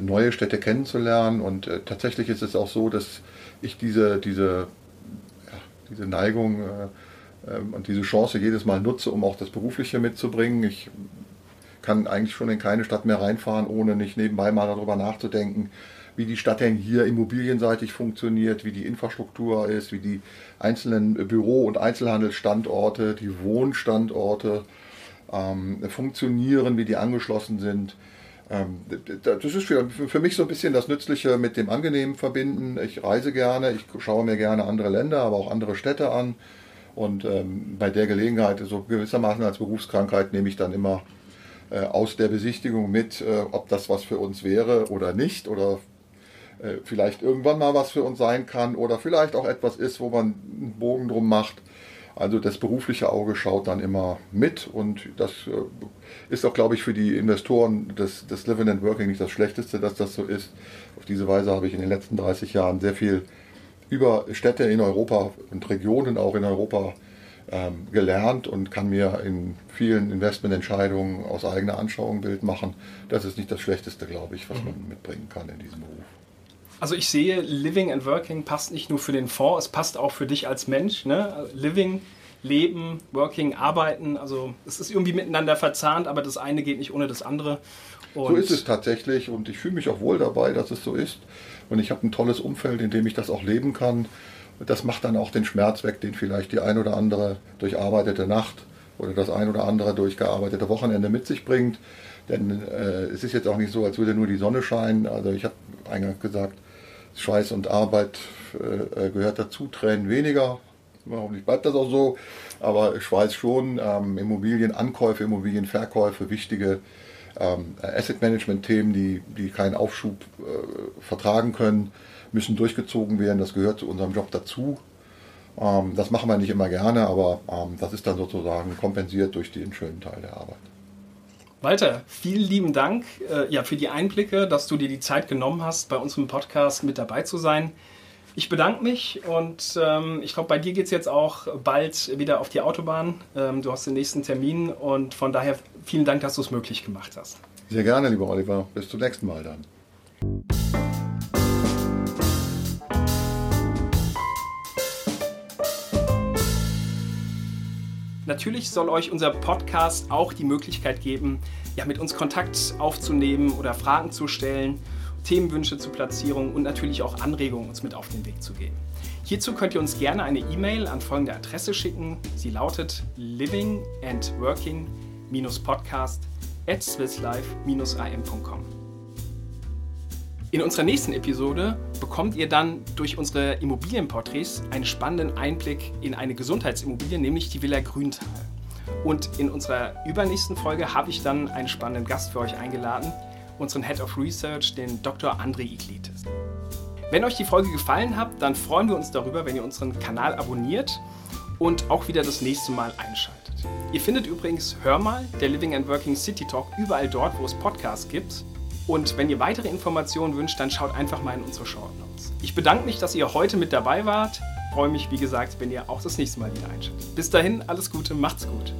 neue 0.00 0.32
Städte 0.32 0.58
kennenzulernen. 0.58 1.40
Und 1.40 1.66
äh, 1.66 1.80
tatsächlich 1.84 2.28
ist 2.28 2.42
es 2.42 2.54
auch 2.54 2.68
so, 2.68 2.88
dass 2.88 3.20
ich 3.60 3.76
diese, 3.76 4.18
diese, 4.18 4.66
ja, 5.46 5.58
diese 5.90 6.06
Neigung 6.06 6.62
äh, 6.62 7.50
äh, 7.50 7.60
und 7.72 7.88
diese 7.88 8.02
Chance 8.02 8.38
jedes 8.38 8.64
Mal 8.64 8.80
nutze, 8.80 9.10
um 9.10 9.24
auch 9.24 9.36
das 9.36 9.50
Berufliche 9.50 9.98
mitzubringen. 9.98 10.62
Ich 10.64 10.90
kann 11.82 12.06
eigentlich 12.06 12.34
schon 12.34 12.50
in 12.50 12.58
keine 12.58 12.84
Stadt 12.84 13.04
mehr 13.04 13.20
reinfahren, 13.20 13.66
ohne 13.66 13.96
nicht 13.96 14.16
nebenbei 14.16 14.52
mal 14.52 14.66
darüber 14.66 14.96
nachzudenken, 14.96 15.70
wie 16.16 16.26
die 16.26 16.36
Stadt 16.36 16.60
denn 16.60 16.76
hier 16.76 17.06
immobilienseitig 17.06 17.92
funktioniert, 17.92 18.64
wie 18.64 18.72
die 18.72 18.84
Infrastruktur 18.84 19.68
ist, 19.68 19.92
wie 19.92 20.00
die 20.00 20.20
einzelnen 20.58 21.14
Büro- 21.14 21.64
und 21.64 21.78
Einzelhandelsstandorte, 21.78 23.14
die 23.14 23.40
Wohnstandorte 23.42 24.64
ähm, 25.32 25.82
funktionieren, 25.88 26.76
wie 26.76 26.84
die 26.84 26.96
angeschlossen 26.96 27.60
sind. 27.60 27.96
Ähm, 28.50 28.80
das 29.22 29.44
ist 29.44 29.64
für, 29.64 30.20
mich 30.20 30.36
so 30.36 30.42
ein 30.42 30.48
bisschen 30.48 30.72
das 30.72 30.88
Nützliche 30.88 31.36
mit 31.36 31.56
dem 31.56 31.68
Angenehmen 31.68 32.14
verbinden. 32.14 32.78
Ich 32.82 33.02
reise 33.04 33.32
gerne, 33.32 33.72
ich 33.72 33.84
schaue 34.02 34.24
mir 34.24 34.36
gerne 34.36 34.64
andere 34.64 34.88
Länder, 34.88 35.20
aber 35.22 35.36
auch 35.36 35.50
andere 35.50 35.74
Städte 35.74 36.10
an. 36.10 36.34
Und 36.94 37.24
ähm, 37.24 37.76
bei 37.78 37.90
der 37.90 38.06
Gelegenheit, 38.06 38.60
so 38.64 38.82
gewissermaßen 38.82 39.44
als 39.44 39.58
Berufskrankheit, 39.58 40.32
nehme 40.32 40.48
ich 40.48 40.56
dann 40.56 40.72
immer 40.72 41.02
äh, 41.70 41.80
aus 41.80 42.16
der 42.16 42.28
Besichtigung 42.28 42.90
mit, 42.90 43.20
äh, 43.20 43.44
ob 43.52 43.68
das 43.68 43.88
was 43.88 44.02
für 44.02 44.18
uns 44.18 44.42
wäre 44.42 44.86
oder 44.90 45.12
nicht. 45.12 45.46
Oder 45.46 45.78
äh, 46.60 46.78
vielleicht 46.84 47.22
irgendwann 47.22 47.58
mal 47.58 47.74
was 47.74 47.90
für 47.90 48.02
uns 48.02 48.18
sein 48.18 48.46
kann. 48.46 48.76
Oder 48.76 48.98
vielleicht 48.98 49.36
auch 49.36 49.46
etwas 49.46 49.76
ist, 49.76 50.00
wo 50.00 50.08
man 50.08 50.34
einen 50.50 50.74
Bogen 50.78 51.08
drum 51.08 51.28
macht. 51.28 51.62
Also 52.18 52.40
das 52.40 52.58
berufliche 52.58 53.12
Auge 53.12 53.36
schaut 53.36 53.68
dann 53.68 53.78
immer 53.78 54.18
mit 54.32 54.66
und 54.66 55.08
das 55.16 55.30
äh, 55.46 56.32
ist 56.34 56.44
auch, 56.44 56.52
glaube 56.52 56.74
ich, 56.74 56.82
für 56.82 56.92
die 56.92 57.16
Investoren 57.16 57.94
des, 57.94 58.26
des 58.26 58.48
Living 58.48 58.68
and 58.68 58.82
Working 58.82 59.06
nicht 59.06 59.20
das 59.20 59.30
Schlechteste, 59.30 59.78
dass 59.78 59.94
das 59.94 60.14
so 60.14 60.24
ist. 60.24 60.50
Auf 60.96 61.04
diese 61.04 61.28
Weise 61.28 61.52
habe 61.52 61.68
ich 61.68 61.74
in 61.74 61.80
den 61.80 61.88
letzten 61.88 62.16
30 62.16 62.54
Jahren 62.54 62.80
sehr 62.80 62.94
viel 62.94 63.22
über 63.88 64.26
Städte 64.32 64.64
in 64.64 64.80
Europa 64.80 65.30
und 65.52 65.70
Regionen 65.70 66.18
auch 66.18 66.34
in 66.34 66.44
Europa 66.44 66.94
ähm, 67.52 67.86
gelernt 67.92 68.48
und 68.48 68.72
kann 68.72 68.90
mir 68.90 69.20
in 69.24 69.54
vielen 69.68 70.10
Investmententscheidungen 70.10 71.24
aus 71.24 71.44
eigener 71.44 71.78
Anschauung 71.78 72.20
Bild 72.20 72.42
machen. 72.42 72.74
Das 73.08 73.24
ist 73.24 73.38
nicht 73.38 73.50
das 73.52 73.60
Schlechteste, 73.60 74.06
glaube 74.06 74.34
ich, 74.34 74.50
was 74.50 74.58
mhm. 74.58 74.64
man 74.64 74.88
mitbringen 74.88 75.28
kann 75.32 75.48
in 75.48 75.60
diesem 75.60 75.80
Beruf. 75.80 76.04
Also 76.80 76.94
ich 76.94 77.08
sehe, 77.08 77.40
Living 77.40 77.92
and 77.92 78.06
Working 78.06 78.44
passt 78.44 78.72
nicht 78.72 78.90
nur 78.90 78.98
für 78.98 79.12
den 79.12 79.28
Fonds, 79.28 79.66
es 79.66 79.72
passt 79.72 79.96
auch 79.96 80.12
für 80.12 80.26
dich 80.26 80.46
als 80.46 80.68
Mensch. 80.68 81.04
Ne? 81.06 81.48
Living, 81.54 82.02
Leben, 82.42 82.98
Working, 83.12 83.54
Arbeiten. 83.54 84.16
Also 84.16 84.54
es 84.66 84.78
ist 84.80 84.90
irgendwie 84.90 85.12
miteinander 85.12 85.56
verzahnt, 85.56 86.06
aber 86.06 86.22
das 86.22 86.36
eine 86.36 86.62
geht 86.62 86.78
nicht 86.78 86.92
ohne 86.92 87.06
das 87.06 87.22
andere. 87.22 87.58
Und 88.14 88.28
so 88.28 88.36
ist 88.36 88.50
es 88.50 88.64
tatsächlich 88.64 89.28
und 89.28 89.48
ich 89.48 89.58
fühle 89.58 89.74
mich 89.74 89.88
auch 89.88 90.00
wohl 90.00 90.18
dabei, 90.18 90.52
dass 90.52 90.70
es 90.70 90.82
so 90.82 90.94
ist. 90.94 91.18
Und 91.68 91.78
ich 91.78 91.90
habe 91.90 92.06
ein 92.06 92.12
tolles 92.12 92.40
Umfeld, 92.40 92.80
in 92.80 92.90
dem 92.90 93.06
ich 93.06 93.14
das 93.14 93.28
auch 93.28 93.42
leben 93.42 93.72
kann. 93.72 94.06
Das 94.64 94.82
macht 94.82 95.04
dann 95.04 95.16
auch 95.16 95.30
den 95.30 95.44
Schmerz 95.44 95.84
weg, 95.84 96.00
den 96.00 96.14
vielleicht 96.14 96.52
die 96.52 96.60
ein 96.60 96.78
oder 96.78 96.96
andere 96.96 97.36
durcharbeitete 97.58 98.26
Nacht 98.26 98.64
oder 98.98 99.12
das 99.12 99.30
ein 99.30 99.48
oder 99.48 99.64
andere 99.64 99.94
durchgearbeitete 99.94 100.68
Wochenende 100.68 101.08
mit 101.08 101.26
sich 101.26 101.44
bringt. 101.44 101.78
Denn 102.28 102.62
äh, 102.66 103.04
es 103.04 103.24
ist 103.24 103.32
jetzt 103.32 103.46
auch 103.46 103.56
nicht 103.56 103.72
so, 103.72 103.84
als 103.84 103.98
würde 103.98 104.14
nur 104.14 104.26
die 104.26 104.36
Sonne 104.36 104.62
scheinen. 104.62 105.06
Also 105.06 105.30
ich 105.30 105.44
habe 105.44 105.54
eingangs 105.88 106.20
gesagt, 106.20 106.58
Schweiß 107.18 107.52
und 107.52 107.68
Arbeit 107.68 108.18
äh, 108.54 109.06
äh, 109.06 109.10
gehört 109.10 109.38
dazu, 109.38 109.66
Tränen 109.66 110.08
weniger. 110.08 110.58
Hoffentlich 111.10 111.44
bleibt 111.44 111.66
das 111.66 111.74
auch 111.74 111.90
so. 111.90 112.16
Aber 112.60 112.96
ich 112.96 113.10
weiß 113.10 113.34
schon, 113.34 113.80
ähm, 113.82 114.18
Immobilienankäufe, 114.18 115.24
Immobilienverkäufe, 115.24 116.30
wichtige 116.30 116.80
ähm, 117.38 117.74
Asset-Management-Themen, 117.82 118.92
die, 118.92 119.22
die 119.36 119.50
keinen 119.50 119.74
Aufschub 119.74 120.16
äh, 120.38 121.00
vertragen 121.00 121.52
können, 121.52 121.92
müssen 122.32 122.56
durchgezogen 122.56 123.18
werden. 123.18 123.38
Das 123.38 123.54
gehört 123.54 123.80
zu 123.80 123.88
unserem 123.88 124.12
Job 124.12 124.30
dazu. 124.30 124.78
Ähm, 125.58 125.94
das 125.96 126.10
machen 126.10 126.28
wir 126.28 126.38
nicht 126.38 126.50
immer 126.50 126.68
gerne, 126.68 127.06
aber 127.06 127.40
ähm, 127.50 127.76
das 127.80 127.92
ist 127.92 128.06
dann 128.06 128.16
sozusagen 128.16 128.76
kompensiert 128.76 129.34
durch 129.34 129.50
den 129.50 129.72
schönen 129.72 130.00
Teil 130.00 130.20
der 130.22 130.36
Arbeit. 130.36 130.58
Walter, 131.60 132.02
vielen 132.06 132.42
lieben 132.42 132.72
Dank 132.72 133.04
äh, 133.28 133.52
ja, 133.52 133.64
für 133.64 133.76
die 133.76 133.88
Einblicke, 133.88 134.46
dass 134.46 134.68
du 134.68 134.76
dir 134.76 134.88
die 134.88 135.00
Zeit 135.00 135.26
genommen 135.26 135.62
hast, 135.62 135.88
bei 135.88 135.96
unserem 135.96 136.28
Podcast 136.28 136.84
mit 136.84 136.98
dabei 136.98 137.22
zu 137.22 137.36
sein. 137.36 137.72
Ich 138.36 138.48
bedanke 138.48 138.84
mich 138.84 139.22
und 139.26 139.76
ähm, 139.82 140.20
ich 140.22 140.34
glaube, 140.34 140.48
bei 140.48 140.60
dir 140.60 140.72
geht 140.72 140.84
es 140.84 140.92
jetzt 140.92 141.08
auch 141.08 141.48
bald 141.58 142.16
wieder 142.16 142.40
auf 142.40 142.48
die 142.48 142.60
Autobahn. 142.60 143.14
Ähm, 143.34 143.62
du 143.62 143.72
hast 143.72 143.86
den 143.86 143.94
nächsten 143.94 144.22
Termin 144.22 144.68
und 144.68 145.14
von 145.14 145.32
daher 145.32 145.58
vielen 145.84 146.04
Dank, 146.04 146.20
dass 146.20 146.36
du 146.36 146.42
es 146.42 146.52
möglich 146.52 146.84
gemacht 146.84 147.16
hast. 147.16 147.38
Sehr 147.68 147.82
gerne, 147.82 148.08
lieber 148.08 148.28
Oliver. 148.28 148.68
Bis 148.74 148.88
zum 148.88 149.00
nächsten 149.00 149.26
Mal 149.26 149.42
dann. 149.42 149.77
Natürlich 158.28 158.68
soll 158.68 158.90
euch 158.90 159.10
unser 159.10 159.30
Podcast 159.30 160.10
auch 160.10 160.34
die 160.34 160.44
Möglichkeit 160.44 161.00
geben, 161.00 161.38
ja, 161.76 161.86
mit 161.86 161.98
uns 161.98 162.14
Kontakt 162.14 162.74
aufzunehmen 162.78 163.52
oder 163.52 163.72
Fragen 163.72 164.12
zu 164.12 164.28
stellen, 164.28 164.78
Themenwünsche 165.24 165.78
zur 165.78 165.92
Platzierung 165.92 166.54
und 166.54 166.62
natürlich 166.62 167.00
auch 167.00 167.22
Anregungen 167.22 167.70
uns 167.70 167.82
mit 167.82 167.94
auf 167.94 168.06
den 168.10 168.26
Weg 168.26 168.42
zu 168.42 168.52
geben. 168.52 168.76
Hierzu 169.24 169.54
könnt 169.54 169.72
ihr 169.74 169.80
uns 169.80 169.98
gerne 169.98 170.24
eine 170.24 170.40
E-Mail 170.40 170.88
an 170.88 171.00
folgende 171.00 171.34
Adresse 171.34 171.72
schicken. 171.72 172.18
Sie 172.36 172.50
lautet 172.50 173.02
living 173.16 173.82
and 174.06 174.30
working-podcast 174.38 176.20
at 176.66 176.82
swisslife-am.com. 176.82 178.60
In 180.50 180.60
unserer 180.60 180.84
nächsten 180.84 181.14
Episode 181.14 181.78
bekommt 182.00 182.36
ihr 182.36 182.48
dann 182.48 182.82
durch 182.96 183.18
unsere 183.18 183.54
Immobilienporträts 183.54 184.62
einen 184.70 184.84
spannenden 184.84 185.36
Einblick 185.36 185.92
in 186.00 186.14
eine 186.14 186.34
Gesundheitsimmobilie, 186.34 187.18
nämlich 187.18 187.50
die 187.50 187.62
Villa 187.62 187.80
Grüntal. 187.80 188.28
Und 189.04 189.30
in 189.38 189.50
unserer 189.50 189.94
übernächsten 190.06 190.56
Folge 190.56 190.94
habe 190.94 191.10
ich 191.10 191.22
dann 191.22 191.48
einen 191.48 191.68
spannenden 191.68 192.04
Gast 192.04 192.32
für 192.32 192.40
euch 192.40 192.56
eingeladen, 192.56 193.12
unseren 193.58 193.82
Head 193.82 194.00
of 194.00 194.16
Research, 194.16 194.74
den 194.74 195.02
Dr. 195.02 195.40
André 195.40 195.62
Iglitis. 195.62 196.24
Wenn 197.10 197.24
euch 197.24 197.36
die 197.36 197.44
Folge 197.44 197.70
gefallen 197.72 198.16
hat, 198.16 198.30
dann 198.40 198.54
freuen 198.54 198.88
wir 198.88 198.96
uns 198.96 199.10
darüber, 199.10 199.46
wenn 199.46 199.56
ihr 199.56 199.64
unseren 199.64 199.98
Kanal 199.98 200.34
abonniert 200.34 201.00
und 201.58 201.90
auch 201.90 202.06
wieder 202.08 202.22
das 202.22 202.42
nächste 202.42 202.72
Mal 202.72 202.92
einschaltet. 202.98 203.54
Ihr 203.92 204.00
findet 204.00 204.26
übrigens 204.26 204.76
Hör 204.82 204.98
mal, 204.98 205.26
der 205.40 205.48
Living 205.48 205.74
and 205.74 205.88
Working 205.88 206.14
City 206.14 206.46
Talk, 206.46 206.66
überall 206.76 207.08
dort, 207.08 207.38
wo 207.38 207.44
es 207.44 207.54
Podcasts 207.54 208.08
gibt. 208.08 208.44
Und 208.88 209.18
wenn 209.18 209.28
ihr 209.28 209.38
weitere 209.38 209.68
Informationen 209.68 210.34
wünscht, 210.34 210.58
dann 210.58 210.70
schaut 210.70 210.94
einfach 210.94 211.22
mal 211.22 211.34
in 211.34 211.42
unsere 211.42 211.66
Short 211.66 211.96
Notes. 211.98 212.32
Ich 212.40 212.54
bedanke 212.54 212.86
mich, 212.86 212.98
dass 212.98 213.14
ihr 213.14 213.34
heute 213.34 213.58
mit 213.58 213.72
dabei 213.72 214.06
wart. 214.06 214.40
Ich 214.68 214.74
freue 214.74 214.88
mich, 214.88 215.10
wie 215.10 215.18
gesagt, 215.18 215.56
wenn 215.58 215.70
ihr 215.70 215.90
auch 215.90 216.00
das 216.00 216.16
nächste 216.16 216.40
Mal 216.40 216.50
wieder 216.56 216.70
einschaltet. 216.70 217.14
Bis 217.14 217.28
dahin, 217.28 217.62
alles 217.66 217.90
Gute, 217.90 218.14
macht's 218.14 218.48
gut. 218.48 218.72